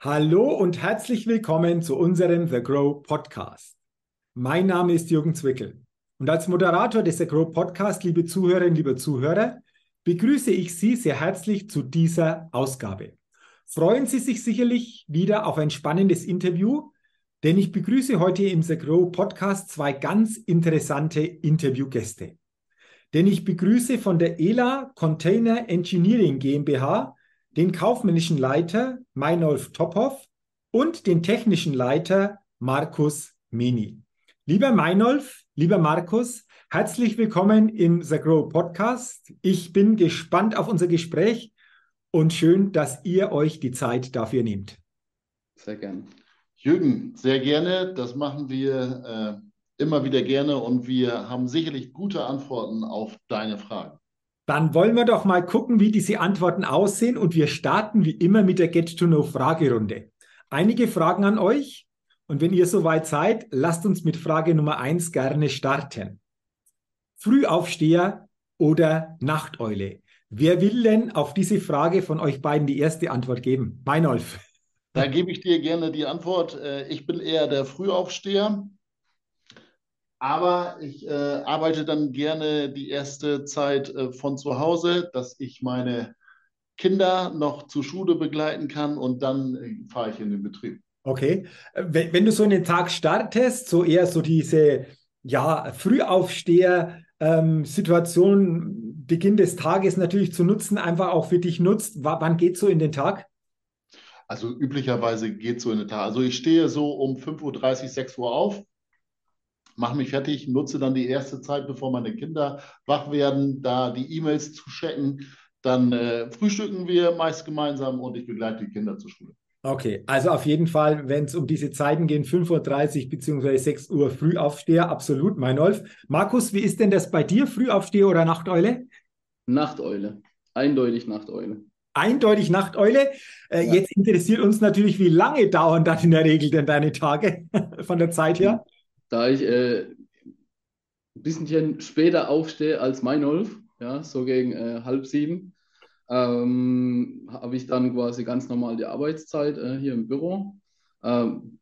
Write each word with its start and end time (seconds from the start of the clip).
Hallo 0.00 0.54
und 0.54 0.80
herzlich 0.80 1.26
willkommen 1.26 1.82
zu 1.82 1.96
unserem 1.96 2.46
The 2.46 2.62
Grow 2.62 3.02
Podcast. 3.02 3.76
Mein 4.34 4.68
Name 4.68 4.92
ist 4.92 5.10
Jürgen 5.10 5.34
Zwickel 5.34 5.82
und 6.18 6.30
als 6.30 6.46
Moderator 6.46 7.02
des 7.02 7.18
The 7.18 7.26
Grow 7.26 7.52
Podcast, 7.52 8.04
liebe 8.04 8.24
Zuhörerinnen, 8.24 8.76
liebe 8.76 8.94
Zuhörer, 8.94 9.58
begrüße 10.04 10.52
ich 10.52 10.76
Sie 10.76 10.94
sehr 10.94 11.20
herzlich 11.20 11.68
zu 11.68 11.82
dieser 11.82 12.48
Ausgabe. 12.52 13.14
Freuen 13.66 14.06
Sie 14.06 14.20
sich 14.20 14.44
sicherlich 14.44 15.04
wieder 15.08 15.48
auf 15.48 15.58
ein 15.58 15.70
spannendes 15.70 16.24
Interview, 16.24 16.92
denn 17.42 17.58
ich 17.58 17.72
begrüße 17.72 18.20
heute 18.20 18.44
im 18.44 18.62
The 18.62 18.78
Grow 18.78 19.10
Podcast 19.10 19.68
zwei 19.68 19.92
ganz 19.92 20.36
interessante 20.36 21.22
Interviewgäste. 21.22 22.38
Denn 23.14 23.26
ich 23.26 23.44
begrüße 23.44 23.98
von 23.98 24.20
der 24.20 24.38
ELA 24.38 24.92
Container 24.94 25.68
Engineering 25.68 26.38
GmbH 26.38 27.16
den 27.56 27.72
kaufmännischen 27.72 28.38
Leiter 28.38 28.98
Meinolf 29.14 29.72
Tophoff 29.72 30.26
und 30.70 31.06
den 31.06 31.22
technischen 31.22 31.74
Leiter 31.74 32.38
Markus 32.58 33.34
Meni. 33.50 34.02
Lieber 34.46 34.72
Meinolf, 34.72 35.44
lieber 35.54 35.78
Markus, 35.78 36.46
herzlich 36.70 37.18
willkommen 37.18 37.68
im 37.68 38.02
The 38.02 38.18
Grow 38.18 38.48
Podcast. 38.48 39.32
Ich 39.42 39.72
bin 39.72 39.96
gespannt 39.96 40.56
auf 40.56 40.68
unser 40.68 40.86
Gespräch 40.86 41.52
und 42.10 42.32
schön, 42.32 42.72
dass 42.72 43.04
ihr 43.04 43.32
euch 43.32 43.60
die 43.60 43.70
Zeit 43.70 44.14
dafür 44.14 44.42
nehmt. 44.42 44.78
Sehr 45.56 45.76
gerne. 45.76 46.04
Jürgen, 46.56 47.14
sehr 47.16 47.40
gerne. 47.40 47.94
Das 47.94 48.14
machen 48.14 48.48
wir 48.48 49.40
äh, 49.40 49.82
immer 49.82 50.04
wieder 50.04 50.22
gerne 50.22 50.56
und 50.58 50.86
wir 50.86 51.28
haben 51.28 51.48
sicherlich 51.48 51.92
gute 51.92 52.24
Antworten 52.24 52.84
auf 52.84 53.16
deine 53.28 53.58
Fragen. 53.58 53.98
Dann 54.48 54.72
wollen 54.72 54.96
wir 54.96 55.04
doch 55.04 55.26
mal 55.26 55.44
gucken, 55.44 55.78
wie 55.78 55.90
diese 55.90 56.20
Antworten 56.20 56.64
aussehen 56.64 57.18
und 57.18 57.34
wir 57.34 57.48
starten 57.48 58.06
wie 58.06 58.12
immer 58.12 58.42
mit 58.42 58.58
der 58.58 58.68
Get-to-Know-Fragerunde. 58.68 60.10
Einige 60.48 60.88
Fragen 60.88 61.26
an 61.26 61.38
euch 61.38 61.86
und 62.28 62.40
wenn 62.40 62.54
ihr 62.54 62.66
soweit 62.66 63.06
seid, 63.06 63.46
lasst 63.50 63.84
uns 63.84 64.04
mit 64.04 64.16
Frage 64.16 64.54
Nummer 64.54 64.78
eins 64.78 65.12
gerne 65.12 65.50
starten. 65.50 66.20
Frühaufsteher 67.16 68.26
oder 68.56 69.18
Nachteule? 69.20 70.00
Wer 70.30 70.62
will 70.62 70.82
denn 70.82 71.12
auf 71.12 71.34
diese 71.34 71.60
Frage 71.60 72.00
von 72.00 72.18
euch 72.18 72.40
beiden 72.40 72.66
die 72.66 72.78
erste 72.78 73.10
Antwort 73.10 73.42
geben? 73.42 73.82
Meinolf. 73.84 74.38
Da 74.94 75.08
gebe 75.08 75.30
ich 75.30 75.42
dir 75.42 75.60
gerne 75.60 75.92
die 75.92 76.06
Antwort. 76.06 76.54
Äh, 76.58 76.88
ich 76.88 77.04
bin 77.04 77.20
eher 77.20 77.48
der 77.48 77.66
Frühaufsteher. 77.66 78.66
Aber 80.20 80.78
ich 80.80 81.06
äh, 81.06 81.12
arbeite 81.12 81.84
dann 81.84 82.10
gerne 82.12 82.72
die 82.72 82.88
erste 82.90 83.44
Zeit 83.44 83.90
äh, 83.90 84.10
von 84.12 84.36
zu 84.36 84.58
Hause, 84.58 85.08
dass 85.12 85.38
ich 85.38 85.62
meine 85.62 86.16
Kinder 86.76 87.32
noch 87.34 87.68
zur 87.68 87.84
Schule 87.84 88.16
begleiten 88.16 88.66
kann 88.68 88.98
und 88.98 89.22
dann 89.22 89.54
äh, 89.56 89.76
fahre 89.92 90.10
ich 90.10 90.18
in 90.18 90.30
den 90.30 90.42
Betrieb. 90.42 90.80
Okay. 91.04 91.46
Wenn, 91.74 92.12
wenn, 92.12 92.24
du 92.24 92.32
so 92.32 92.42
einen 92.42 92.64
Tag 92.64 92.90
startest, 92.90 93.68
so 93.68 93.84
eher 93.84 94.06
so 94.06 94.20
diese 94.20 94.86
ja, 95.22 95.72
Frühaufsteher-Situation, 95.72 98.40
ähm, 98.40 99.04
Beginn 99.06 99.36
des 99.36 99.54
Tages 99.56 99.96
natürlich 99.96 100.34
zu 100.34 100.42
nutzen, 100.44 100.78
einfach 100.78 101.08
auch 101.08 101.28
für 101.28 101.38
dich 101.38 101.60
nutzt, 101.60 101.98
wann 102.02 102.36
geht 102.36 102.58
so 102.58 102.66
in 102.66 102.80
den 102.80 102.92
Tag? 102.92 103.26
Also 104.26 104.50
üblicherweise 104.50 105.34
geht 105.34 105.62
so 105.62 105.72
in 105.72 105.78
den 105.78 105.88
Tag. 105.88 106.02
Also 106.02 106.20
ich 106.20 106.36
stehe 106.36 106.68
so 106.68 106.90
um 106.90 107.16
5.30 107.16 107.82
Uhr, 107.82 107.88
6 107.88 108.18
Uhr 108.18 108.30
auf 108.32 108.62
mache 109.78 109.96
mich 109.96 110.10
fertig, 110.10 110.48
nutze 110.48 110.78
dann 110.78 110.94
die 110.94 111.08
erste 111.08 111.40
Zeit, 111.40 111.66
bevor 111.66 111.92
meine 111.92 112.14
Kinder 112.14 112.60
wach 112.84 113.10
werden, 113.10 113.62
da 113.62 113.90
die 113.90 114.16
E-Mails 114.16 114.52
zu 114.52 114.68
checken. 114.68 115.26
Dann 115.62 115.92
äh, 115.92 116.30
frühstücken 116.30 116.86
wir 116.88 117.12
meist 117.12 117.44
gemeinsam 117.44 118.00
und 118.00 118.16
ich 118.16 118.26
begleite 118.26 118.64
die 118.64 118.72
Kinder 118.72 118.98
zur 118.98 119.10
Schule. 119.10 119.32
Okay, 119.62 120.04
also 120.06 120.30
auf 120.30 120.46
jeden 120.46 120.66
Fall, 120.66 121.08
wenn 121.08 121.24
es 121.24 121.34
um 121.34 121.46
diese 121.46 121.70
Zeiten 121.70 122.06
geht, 122.06 122.26
5.30 122.26 123.04
Uhr 123.04 123.10
bzw. 123.10 123.56
6 123.56 123.90
Uhr 123.90 124.10
Frühaufsteher, 124.10 124.88
absolut, 124.88 125.36
mein 125.36 125.58
Wolf. 125.58 125.82
Markus, 126.06 126.52
wie 126.52 126.60
ist 126.60 126.78
denn 126.78 126.90
das 126.90 127.10
bei 127.10 127.24
dir, 127.24 127.46
Frühaufsteher 127.46 128.08
oder 128.08 128.24
Nachteule? 128.24 128.86
Nachteule, 129.46 130.22
eindeutig 130.54 131.06
Nachteule. 131.06 131.64
Eindeutig 131.94 132.50
Nachteule. 132.50 133.10
Äh, 133.50 133.66
ja. 133.66 133.74
Jetzt 133.74 133.96
interessiert 133.96 134.40
uns 134.40 134.60
natürlich, 134.60 135.00
wie 135.00 135.08
lange 135.08 135.48
dauern 135.50 135.84
dann 135.84 135.98
in 136.04 136.12
der 136.12 136.24
Regel 136.24 136.50
denn 136.50 136.66
deine 136.66 136.92
Tage 136.92 137.48
von 137.80 137.98
der 137.98 138.10
Zeit 138.10 138.38
her? 138.38 138.64
Da 139.08 139.28
ich 139.28 139.42
äh, 139.42 139.86
ein 139.86 141.22
bisschen 141.22 141.80
später 141.80 142.28
aufstehe 142.28 142.80
als 142.80 143.02
Meinolf, 143.02 143.56
ja, 143.80 144.02
so 144.02 144.24
gegen 144.24 144.52
äh, 144.52 144.82
halb 144.84 145.06
sieben, 145.06 145.54
ähm, 146.08 147.28
habe 147.30 147.56
ich 147.56 147.66
dann 147.66 147.94
quasi 147.94 148.24
ganz 148.24 148.48
normal 148.48 148.76
die 148.76 148.86
Arbeitszeit 148.86 149.58
äh, 149.58 149.78
hier 149.78 149.92
im 149.92 150.08
Büro. 150.08 150.54
Ähm, 151.02 151.58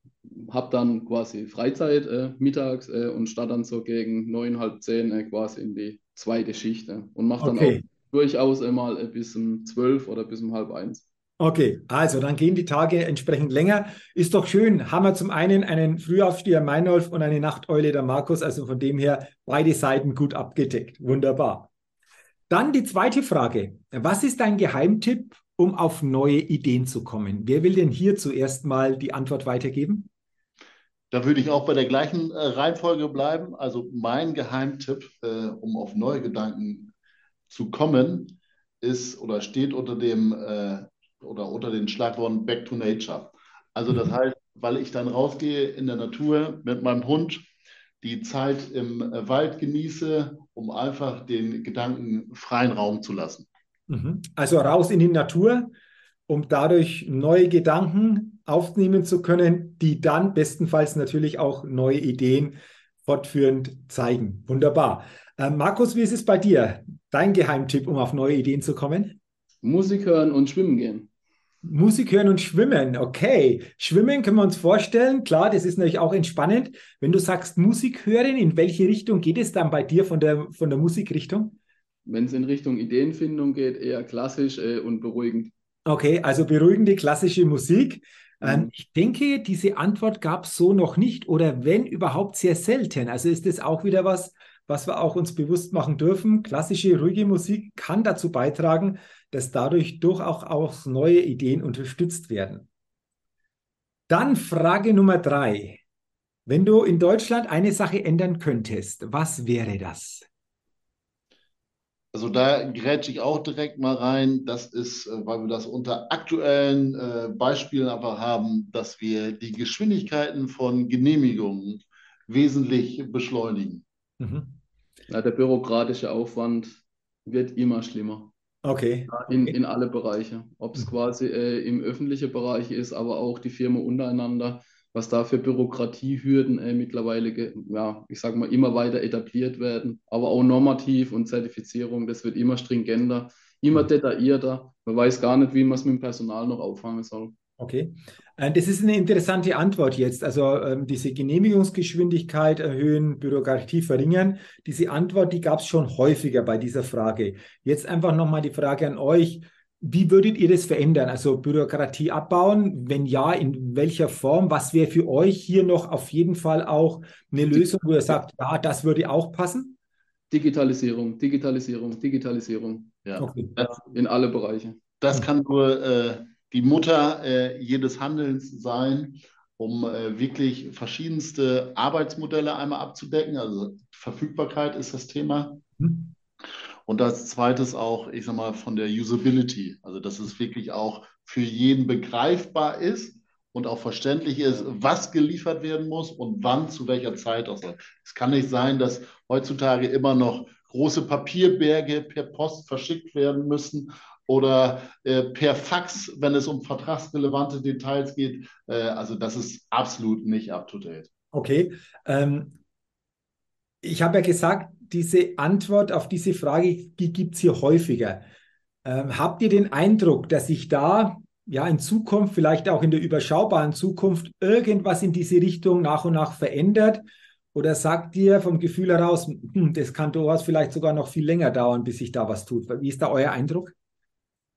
habe 0.51 0.71
dann 0.71 1.05
quasi 1.07 1.47
Freizeit 1.47 2.07
äh, 2.07 2.33
mittags 2.39 2.89
äh, 2.89 3.09
und 3.09 3.29
starte 3.29 3.53
dann 3.53 3.65
so 3.65 3.83
gegen 3.83 4.31
neun, 4.31 4.59
halb 4.59 4.83
zehn 4.83 5.13
äh, 5.13 5.25
quasi 5.25 5.61
in 5.61 5.75
die 5.75 6.01
zweite 6.15 6.55
Schicht 6.55 6.89
und 6.89 7.27
mache 7.27 7.47
dann 7.47 7.59
okay. 7.59 7.79
auch 7.79 8.11
durchaus 8.13 8.63
einmal 8.63 9.07
bis 9.09 9.37
um 9.37 9.65
zwölf 9.65 10.09
oder 10.09 10.25
bis 10.25 10.41
um 10.43 10.53
halb 10.53 10.73
eins. 10.73 11.09
Okay, 11.39 11.83
also 11.89 12.19
dann 12.19 12.37
gehen 12.37 12.55
die 12.55 12.65
Tage 12.65 13.05
entsprechend 13.05 13.53
länger. 13.53 13.87
Ist 14.15 14.33
doch 14.33 14.47
schön. 14.47 14.91
Haben 14.91 15.05
wir 15.05 15.13
zum 15.13 15.31
einen 15.31 15.65
einen 15.65 15.99
Frühaufsteher 15.99 16.63
Meinolf 16.63 17.09
und 17.09 17.21
eine 17.21 17.41
Nachteule 17.41 17.93
der 17.93 18.03
Markus. 18.03 18.43
Also 18.43 18.65
von 18.67 18.79
dem 18.79 18.97
her 18.97 19.29
beide 19.45 19.75
Seiten 19.75 20.15
gut 20.15 20.33
abgedeckt. 20.33 20.99
Wunderbar. 20.99 21.71
Dann 22.49 22.73
die 22.73 22.85
zweite 22.85 23.23
Frage. 23.23 23.79
Was 23.91 24.25
ist 24.25 24.41
dein 24.41 24.57
Geheimtipp, 24.57 25.35
um 25.57 25.75
auf 25.75 26.03
neue 26.03 26.39
Ideen 26.39 26.87
zu 26.87 27.05
kommen? 27.05 27.43
Wer 27.45 27.63
will 27.63 27.75
denn 27.75 27.91
hier 27.91 28.17
zuerst 28.17 28.65
mal 28.65 28.97
die 28.97 29.13
Antwort 29.13 29.45
weitergeben? 29.45 30.09
Da 31.11 31.25
würde 31.27 31.41
ich 31.41 31.51
auch 31.51 31.67
bei 31.67 31.75
der 31.75 31.85
gleichen 31.85 32.31
äh, 32.31 32.39
Reihenfolge 32.39 33.09
bleiben. 33.11 33.55
Also 33.55 33.91
mein 33.93 34.33
Geheimtipp, 34.33 35.09
äh, 35.23 35.49
um 35.49 35.77
auf 35.77 35.95
neue 35.95 36.23
Gedanken 36.23 36.95
zu 37.49 37.71
kommen, 37.71 38.41
ist 38.81 39.19
oder 39.19 39.41
steht 39.41 39.75
unter 39.75 39.97
dem 39.97 40.33
äh, 40.33 40.85
oder 41.27 41.49
unter 41.49 41.71
den 41.71 41.89
Schlagworten 41.89 42.47
Back 42.47 42.67
to 42.67 42.77
Nature. 42.77 43.31
Also 43.75 43.93
das 43.93 44.09
mhm. 44.09 44.13
heißt, 44.13 44.37
weil 44.55 44.79
ich 44.79 44.91
dann 44.91 45.09
rausgehe 45.09 45.69
in 45.69 45.87
der 45.87 45.97
Natur 45.97 46.61
mit 46.65 46.83
meinem 46.83 47.07
Hund, 47.07 47.41
die 48.03 48.23
Zeit 48.23 48.71
im 48.73 49.01
Wald 49.01 49.59
genieße, 49.59 50.39
um 50.55 50.71
einfach 50.71 51.27
den 51.27 51.65
Gedanken 51.65 52.35
freien 52.35 52.73
Raum 52.73 53.03
zu 53.03 53.13
lassen. 53.13 53.47
Mhm. 53.89 54.23
Also 54.35 54.59
raus 54.59 54.91
in 54.91 54.99
die 54.99 55.09
Natur, 55.09 55.71
um 56.27 56.49
dadurch 56.49 57.07
neue 57.09 57.49
Gedanken 57.49 58.41
aufnehmen 58.47 59.05
zu 59.05 59.23
können, 59.23 59.77
die 59.81 60.01
dann 60.01 60.35
bestenfalls 60.35 60.97
natürlich 60.97 61.39
auch 61.39 61.65
neue 61.65 61.99
Ideen 61.99 62.55
fortführend 63.05 63.77
zeigen. 63.89 64.45
Wunderbar. 64.47 65.05
Äh, 65.37 65.51
Markus, 65.51 65.95
wie 65.95 66.01
ist 66.01 66.13
es 66.13 66.25
bei 66.25 66.39
dir? 66.39 66.85
Dein 67.11 67.33
Geheimtipp, 67.33 67.87
um 67.87 67.97
auf 67.97 68.13
neue 68.13 68.37
Ideen 68.37 68.63
zu 68.63 68.75
kommen? 68.75 69.21
Musik 69.63 70.07
hören 70.07 70.33
und 70.33 70.51
schwimmen 70.51 70.77
gehen. 70.77 71.11
Musik 71.71 72.13
hören 72.13 72.29
und 72.29 72.41
schwimmen, 72.41 72.97
okay. 72.97 73.63
Schwimmen 73.79 74.23
können 74.23 74.37
wir 74.37 74.43
uns 74.43 74.57
vorstellen, 74.57 75.25
klar, 75.25 75.51
das 75.51 75.65
ist 75.65 75.79
natürlich 75.79 75.99
auch 75.99 76.15
entspannend. 76.15 76.73
Wenn 77.01 77.13
du 77.13 77.19
sagst 77.19 77.59
Musik 77.59 78.07
hören, 78.07 78.37
in 78.37 78.57
welche 78.57 78.87
Richtung 78.87 79.21
geht 79.21 79.39
es 79.39 79.53
dann 79.53 79.71
bei 79.71 79.83
dir 79.83 80.05
von 80.05 80.21
der, 80.21 80.47
von 80.53 80.71
der 80.71 80.79
Musikrichtung? 80.79 81.59
Wenn 82.05 82.27
es 82.27 82.33
in 82.33 82.45
Richtung 82.45 82.79
Ideenfindung 82.79 83.55
geht, 83.55 83.77
eher 83.77 84.05
klassisch 84.05 84.59
äh, 84.59 84.79
und 84.79 85.01
beruhigend. 85.01 85.53
Okay, 85.85 86.21
also 86.23 86.45
beruhigende 86.45 86.97
klassische 86.97 87.45
Musik. 87.45 88.03
Ähm, 88.41 88.61
mhm. 88.61 88.71
ich 88.73 88.93
denke, 88.93 89.41
diese 89.41 89.77
Antwort 89.77 90.21
gab 90.21 90.45
es 90.45 90.57
so 90.57 90.73
noch 90.73 90.97
nicht 90.97 91.29
oder 91.29 91.65
wenn 91.65 91.87
überhaupt 91.87 92.37
sehr 92.37 92.55
selten. 92.55 93.09
Also 93.09 93.29
ist 93.29 93.47
das 93.47 93.61
auch 93.61 93.83
wieder 93.83 94.05
was, 94.05 94.33
was 94.67 94.87
wir 94.87 95.01
auch 95.01 95.17
uns 95.17 95.35
bewusst 95.35 95.73
machen 95.73 95.99
dürfen. 95.99 96.43
Klassische, 96.43 96.99
ruhige 96.99 97.27
Musik 97.27 97.73
kann 97.77 98.05
dazu 98.05 98.33
beitragen, 98.33 98.99
dass 99.31 99.51
dadurch 99.51 100.01
durchaus 100.01 100.45
auch 100.45 100.87
neue 100.87 101.21
Ideen 101.21 101.63
unterstützt 101.63 102.31
werden. 102.31 102.69
Dann 104.09 104.37
Frage 104.37 104.95
Nummer 104.95 105.19
drei. 105.19 105.81
Wenn 106.45 106.65
du 106.65 106.85
in 106.85 107.01
Deutschland 107.01 107.49
eine 107.51 107.73
Sache 107.73 108.05
ändern 108.05 108.39
könntest, 108.39 109.13
was 109.13 109.47
wäre 109.47 109.79
das? 109.79 110.21
Also 112.17 112.31
da 112.31 112.63
grätsche 112.71 113.11
ich 113.11 113.21
auch 113.21 113.43
direkt 113.43 113.79
mal 113.79 113.95
rein. 113.95 114.47
Das 114.47 114.73
ist, 114.73 115.07
äh, 115.07 115.27
weil 115.27 115.41
wir 115.41 115.49
das 115.49 115.67
unter 115.67 116.11
aktuellen 116.11 116.95
äh, 116.95 117.29
Beispielen 117.29 117.89
einfach 117.89 118.19
haben, 118.19 118.71
dass 118.73 119.03
wir 119.03 119.33
die 119.33 119.53
Geschwindigkeiten 119.53 120.49
von 120.49 120.89
Genehmigungen 120.89 121.83
wesentlich 122.27 123.05
beschleunigen. 123.13 123.85
Mhm. 124.17 124.56
Ja, 125.09 125.23
der 125.23 125.31
bürokratische 125.31 126.11
Aufwand 126.11 126.69
wird 127.25 127.53
immer 127.57 127.83
schlimmer. 127.83 128.33
Okay. 128.63 129.07
In, 129.29 129.47
in 129.47 129.65
alle 129.65 129.89
Bereiche. 129.89 130.45
Ob 130.59 130.75
es 130.75 130.87
mhm. 130.87 130.91
quasi 130.91 131.27
äh, 131.27 131.59
im 131.61 131.83
öffentlichen 131.83 132.33
Bereich 132.33 132.71
ist, 132.71 132.93
aber 132.93 133.19
auch 133.19 133.39
die 133.39 133.51
Firmen 133.51 133.85
untereinander, 133.85 134.63
was 134.93 135.09
da 135.09 135.25
für 135.25 135.39
Bürokratiehürden 135.39 136.59
äh, 136.59 136.73
mittlerweile, 136.73 137.55
ja, 137.69 138.05
ich 138.09 138.19
sage 138.19 138.37
mal, 138.37 138.53
immer 138.53 138.75
weiter 138.75 139.03
etabliert 139.03 139.61
werden. 139.61 140.01
Aber 140.09 140.29
auch 140.29 140.43
normativ 140.43 141.13
und 141.13 141.27
Zertifizierung, 141.27 142.07
das 142.07 142.25
wird 142.25 142.37
immer 142.37 142.57
stringenter, 142.57 143.29
immer 143.61 143.85
mhm. 143.85 143.89
detaillierter. 143.89 144.73
Man 144.85 144.97
weiß 144.97 145.21
gar 145.21 145.37
nicht, 145.37 145.55
wie 145.55 145.65
man 145.65 145.77
es 145.77 145.85
mit 145.85 145.95
dem 145.95 146.01
Personal 146.01 146.47
noch 146.49 146.59
auffangen 146.59 147.05
soll. 147.05 147.33
Okay. 147.59 147.95
Äh, 148.37 148.53
das 148.53 148.69
ist 148.69 148.83
eine 148.83 148.97
interessante 148.97 149.57
Antwort 149.57 149.97
jetzt. 149.97 150.23
Also 150.23 150.61
ähm, 150.63 150.87
diese 150.87 151.13
Genehmigungsgeschwindigkeit 151.13 152.61
erhöhen, 152.61 153.19
Bürokratie 153.19 153.83
verringern. 153.83 154.39
Diese 154.67 154.91
Antwort, 154.91 155.33
die 155.33 155.41
gab 155.41 155.61
es 155.61 155.67
schon 155.67 155.97
häufiger 155.97 156.43
bei 156.43 156.59
dieser 156.59 156.83
Frage. 156.83 157.35
Jetzt 157.63 157.87
einfach 157.87 158.15
nochmal 158.15 158.43
die 158.43 158.51
Frage 158.51 158.87
an 158.87 158.99
euch. 158.99 159.41
Wie 159.81 160.11
würdet 160.11 160.39
ihr 160.39 160.49
das 160.49 160.65
verändern? 160.65 161.09
Also 161.09 161.39
Bürokratie 161.39 162.11
abbauen? 162.11 162.89
Wenn 162.89 163.07
ja, 163.07 163.33
in 163.33 163.77
welcher 163.77 164.09
Form? 164.09 164.51
Was 164.51 164.75
wäre 164.75 164.91
für 164.91 165.09
euch 165.09 165.37
hier 165.37 165.63
noch 165.63 165.91
auf 165.91 166.11
jeden 166.11 166.35
Fall 166.35 166.65
auch 166.65 167.03
eine 167.33 167.45
Lösung, 167.45 167.81
wo 167.85 167.93
ihr 167.93 168.03
sagt, 168.03 168.33
ja, 168.39 168.59
das 168.59 168.85
würde 168.85 169.09
auch 169.09 169.33
passen? 169.33 169.79
Digitalisierung, 170.33 171.19
Digitalisierung, 171.19 172.01
Digitalisierung. 172.01 172.91
Ja. 173.05 173.23
Okay. 173.23 173.49
In 173.95 174.07
alle 174.07 174.29
Bereiche. 174.29 174.75
Das 174.99 175.21
kann 175.21 175.43
nur 175.43 175.83
äh, 175.83 176.17
die 176.57 176.63
Mutter 176.63 177.23
äh, 177.23 177.61
jedes 177.63 178.01
Handelns 178.01 178.63
sein, 178.63 179.21
um 179.59 179.85
äh, 179.85 180.19
wirklich 180.19 180.71
verschiedenste 180.73 181.73
Arbeitsmodelle 181.75 182.57
einmal 182.57 182.81
abzudecken. 182.81 183.37
Also 183.37 183.77
Verfügbarkeit 183.91 184.75
ist 184.75 184.95
das 184.95 185.07
Thema. 185.07 185.59
Mhm. 185.77 186.15
Und 186.87 187.03
als 187.03 187.27
zweites 187.27 187.75
auch, 187.75 188.09
ich 188.09 188.25
sag 188.25 188.37
mal, 188.37 188.55
von 188.55 188.75
der 188.75 188.87
Usability. 188.87 189.77
Also, 189.83 190.01
dass 190.01 190.19
es 190.19 190.41
wirklich 190.41 190.73
auch 190.73 191.07
für 191.27 191.43
jeden 191.43 191.87
begreifbar 191.87 192.79
ist 192.79 193.21
und 193.53 193.67
auch 193.67 193.79
verständlich 193.79 194.39
ist, 194.39 194.65
was 194.67 195.13
geliefert 195.13 195.63
werden 195.63 195.91
muss 195.91 196.11
und 196.11 196.43
wann 196.43 196.71
zu 196.71 196.89
welcher 196.89 197.17
Zeit. 197.17 197.51
Also, 197.51 197.75
es 198.03 198.15
kann 198.15 198.31
nicht 198.31 198.49
sein, 198.49 198.79
dass 198.79 199.03
heutzutage 199.29 199.89
immer 199.89 200.15
noch 200.15 200.47
große 200.71 201.03
Papierberge 201.03 202.01
per 202.01 202.23
Post 202.23 202.67
verschickt 202.67 203.15
werden 203.15 203.47
müssen 203.47 203.93
oder 204.27 204.83
äh, 205.05 205.23
per 205.23 205.55
Fax, 205.55 206.13
wenn 206.19 206.35
es 206.35 206.49
um 206.49 206.63
vertragsrelevante 206.63 207.63
Details 207.63 208.15
geht. 208.15 208.49
Äh, 208.67 208.75
also 208.75 209.15
das 209.15 209.37
ist 209.37 209.67
absolut 209.71 210.27
nicht 210.27 210.53
up-to-date. 210.53 211.09
Okay. 211.31 211.73
Ähm, 212.07 212.59
ich 213.81 214.03
habe 214.03 214.19
ja 214.19 214.23
gesagt, 214.23 214.73
diese 214.81 215.35
Antwort 215.37 215.93
auf 215.93 216.09
diese 216.09 216.35
Frage 216.35 216.89
die 216.99 217.13
gibt 217.13 217.35
es 217.35 217.41
hier 217.41 217.61
häufiger. 217.61 218.23
Ähm, 218.85 219.19
habt 219.19 219.43
ihr 219.43 219.49
den 219.49 219.73
Eindruck, 219.73 220.29
dass 220.29 220.47
sich 220.47 220.69
da 220.69 221.17
ja 221.47 221.67
in 221.67 221.79
Zukunft, 221.79 222.35
vielleicht 222.35 222.69
auch 222.69 222.83
in 222.83 222.91
der 222.91 223.01
überschaubaren 223.01 223.73
Zukunft, 223.73 224.31
irgendwas 224.41 225.03
in 225.03 225.13
diese 225.13 225.37
Richtung 225.37 225.83
nach 225.83 226.05
und 226.05 226.15
nach 226.15 226.33
verändert? 226.33 227.01
Oder 227.53 227.75
sagt 227.75 228.15
ihr 228.17 228.41
vom 228.41 228.59
Gefühl 228.59 228.91
heraus, 228.91 229.27
hm, 229.27 229.73
das 229.73 229.95
kann 229.95 230.13
durchaus 230.13 230.43
vielleicht 230.43 230.73
sogar 230.73 230.93
noch 230.93 231.09
viel 231.09 231.25
länger 231.25 231.51
dauern, 231.51 231.85
bis 231.85 231.99
sich 231.99 232.13
da 232.13 232.29
was 232.29 232.45
tut? 232.45 232.69
Wie 232.81 232.89
ist 232.89 233.01
da 233.01 233.11
euer 233.11 233.31
Eindruck? 233.31 233.73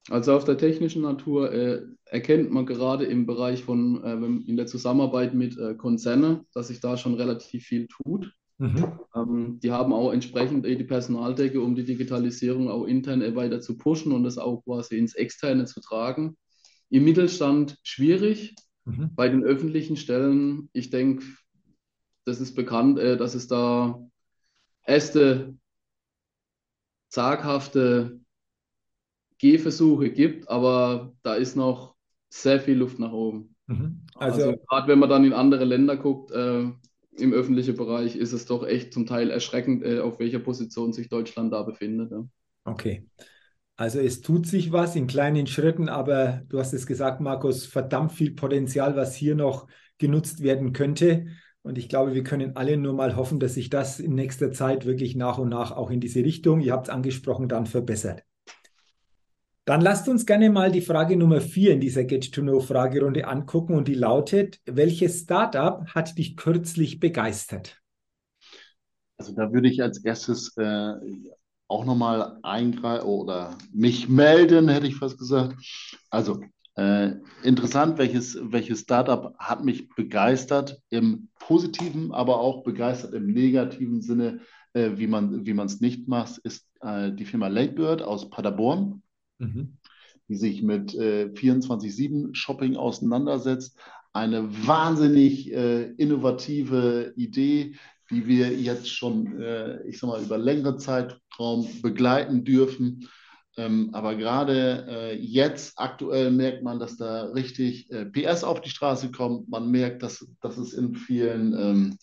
Also 0.10 0.34
auf 0.34 0.46
der 0.46 0.58
technischen 0.58 1.02
Natur 1.02 1.52
äh, 1.52 1.82
erkennt 2.06 2.52
man 2.52 2.66
gerade 2.66 3.06
im 3.06 3.26
Bereich 3.26 3.64
von 3.64 4.04
äh, 4.04 4.50
in 4.50 4.58
der 4.58 4.66
Zusammenarbeit 4.66 5.34
mit 5.34 5.58
äh, 5.58 5.76
Konzernen, 5.76 6.46
dass 6.54 6.70
sich 6.70 6.80
da 6.80 6.98
schon 6.98 7.14
relativ 7.14 7.66
viel 7.66 7.88
tut. 7.88 8.34
Mhm. 8.58 9.00
Ähm, 9.16 9.60
die 9.62 9.72
haben 9.72 9.94
auch 9.94 10.12
entsprechend 10.12 10.66
die 10.66 10.84
Personaldecke, 10.84 11.62
um 11.62 11.76
die 11.76 11.86
Digitalisierung 11.86 12.70
auch 12.70 12.86
intern 12.86 13.22
weiter 13.36 13.62
zu 13.62 13.78
pushen 13.78 14.12
und 14.12 14.24
das 14.24 14.38
auch 14.38 14.64
quasi 14.64 14.98
ins 14.98 15.16
Externe 15.16 15.66
zu 15.66 15.80
tragen. 15.80 16.38
Im 16.90 17.06
Mittelstand 17.06 17.78
schwierig, 17.84 18.56
mhm. 18.86 19.12
bei 19.16 19.30
den 19.30 19.44
öffentlichen 19.44 19.96
Stellen, 19.96 20.70
ich 20.74 20.90
denke, 20.90 21.24
das 22.26 22.42
ist 22.42 22.56
bekannt, 22.56 23.00
äh, 23.00 23.16
dass 23.16 23.36
es 23.36 23.48
da 23.48 24.00
erste 24.86 25.56
zaghafte 27.10 28.20
Gehversuche 29.40 30.12
gibt, 30.12 30.50
aber 30.50 31.14
da 31.24 31.36
ist 31.36 31.56
noch 31.56 31.96
sehr 32.30 32.60
viel 32.60 32.78
Luft 32.78 33.00
nach 33.00 33.12
oben. 33.12 33.56
Mhm. 33.68 34.02
Also, 34.16 34.44
also 34.44 34.60
gerade 34.68 34.88
wenn 34.88 35.00
man 35.00 35.10
dann 35.10 35.26
in 35.26 35.34
andere 35.34 35.66
Länder 35.66 35.98
guckt, 35.98 36.32
äh, 36.32 36.66
im 37.18 37.34
öffentlichen 37.34 37.76
Bereich 37.76 38.16
ist 38.16 38.34
es 38.34 38.46
doch 38.46 38.66
echt 38.66 38.94
zum 38.94 39.06
Teil 39.06 39.30
erschreckend, 39.30 39.84
äh, 39.84 40.00
auf 40.00 40.20
welcher 40.20 40.40
Position 40.40 40.94
sich 40.94 41.10
Deutschland 41.10 41.52
da 41.52 41.64
befindet. 41.64 42.12
Ja. 42.12 42.26
Okay. 42.66 43.08
Also 43.76 44.00
es 44.00 44.22
tut 44.22 44.46
sich 44.46 44.74
was 44.74 44.96
in 44.96 45.08
kleinen 45.08 45.48
Schritten, 45.48 45.88
aber 45.88 46.42
du 46.50 46.60
hast 46.60 46.74
es 46.74 46.86
gesagt, 46.86 47.22
Markus, 47.22 47.66
verdammt 47.66 48.12
viel 48.12 48.32
Potenzial, 48.32 48.96
was 48.98 49.16
hier 49.16 49.36
noch 49.36 49.68
genutzt 49.98 50.44
werden 50.44 50.74
könnte. 50.74 51.28
Und 51.62 51.78
ich 51.78 51.88
glaube, 51.88 52.14
wir 52.14 52.24
können 52.24 52.56
alle 52.56 52.78
nur 52.78 52.94
mal 52.94 53.16
hoffen, 53.16 53.40
dass 53.40 53.54
sich 53.54 53.70
das 53.70 54.00
in 54.00 54.16
nächster 54.16 54.52
Zeit 54.52 54.86
wirklich 54.86 55.16
nach 55.16 55.38
und 55.38 55.50
nach 55.50 55.72
auch 55.72 55.92
in 55.92 56.02
diese 56.02 56.24
Richtung, 56.24 56.60
ihr 56.60 56.74
habt 56.74 56.88
es 56.88 56.94
angesprochen, 56.94 57.48
dann 57.48 57.68
verbessert. 57.68 58.24
Dann 59.70 59.82
lasst 59.82 60.10
uns 60.10 60.26
gerne 60.26 60.50
mal 60.50 60.72
die 60.72 60.82
Frage 60.82 61.16
Nummer 61.16 61.42
vier 61.42 61.74
in 61.74 61.80
dieser 61.80 62.04
Get-to-Know-Fragerunde 62.04 63.28
angucken 63.28 63.76
und 63.76 63.88
die 63.88 63.94
lautet, 63.94 64.60
welches 64.66 65.20
Startup 65.20 65.86
hat 65.90 66.18
dich 66.18 66.36
kürzlich 66.36 67.00
begeistert? 67.00 67.80
Also 69.20 69.36
da 69.36 69.54
würde 69.54 69.70
ich 69.70 69.84
als 69.84 70.04
erstes 70.04 70.58
äh, 70.58 70.94
auch 71.68 71.86
nochmal 71.86 72.40
eingreifen 72.42 73.06
oder 73.06 73.60
mich 73.72 74.10
melden, 74.10 74.70
hätte 74.70 74.88
ich 74.88 74.96
fast 74.96 75.20
gesagt. 75.20 75.56
Also 76.10 76.42
äh, 76.74 77.12
interessant, 77.44 78.00
welches, 78.00 78.40
welches 78.42 78.80
Startup 78.80 79.36
hat 79.38 79.64
mich 79.64 79.88
begeistert 79.90 80.82
im 80.90 81.30
positiven, 81.38 82.12
aber 82.12 82.40
auch 82.40 82.64
begeistert 82.64 83.14
im 83.14 83.28
negativen 83.28 84.02
Sinne, 84.02 84.40
äh, 84.74 84.94
wie 84.96 85.06
man 85.06 85.46
es 85.46 85.80
nicht 85.80 86.08
macht, 86.08 86.40
ist 86.40 86.66
äh, 86.82 87.12
die 87.12 87.26
Firma 87.26 87.50
Lakebird 87.50 88.02
aus 88.02 88.32
Paderborn 88.32 89.04
mhm. 89.40 89.78
die 90.28 90.36
sich 90.36 90.62
mit 90.62 90.94
äh, 90.96 91.26
24-7-Shopping 91.34 92.76
auseinandersetzt. 92.76 93.78
Eine 94.14 94.50
wahnsinnig 94.68 95.52
äh, 95.52 95.92
innovative 95.94 97.14
Idee, 97.16 97.76
die 98.10 98.28
wir 98.28 98.52
jetzt 98.54 98.90
schon, 98.90 99.40
äh, 99.40 99.84
ich 99.84 100.00
sag 100.00 100.08
mal, 100.08 100.22
über 100.22 100.38
längere 100.38 100.78
Zeitraum 100.78 101.68
begleiten 101.82 102.44
dürfen. 102.44 103.08
Ähm, 103.58 103.90
aber 103.94 104.16
gerade 104.16 104.86
äh, 104.88 105.16
jetzt 105.16 105.74
aktuell 105.78 106.32
merkt 106.32 106.64
man, 106.64 106.80
dass 106.80 106.98
da 106.98 107.24
richtig 107.26 107.92
äh, 107.92 108.06
PS 108.06 108.44
auf 108.44 108.62
die 108.62 108.70
Straße 108.70 109.12
kommt. 109.12 109.50
Man 109.50 109.70
merkt, 109.70 110.02
dass, 110.02 110.26
dass 110.42 110.58
es 110.58 110.74
in 110.74 110.96
vielen 110.96 111.54
ähm, 111.54 111.98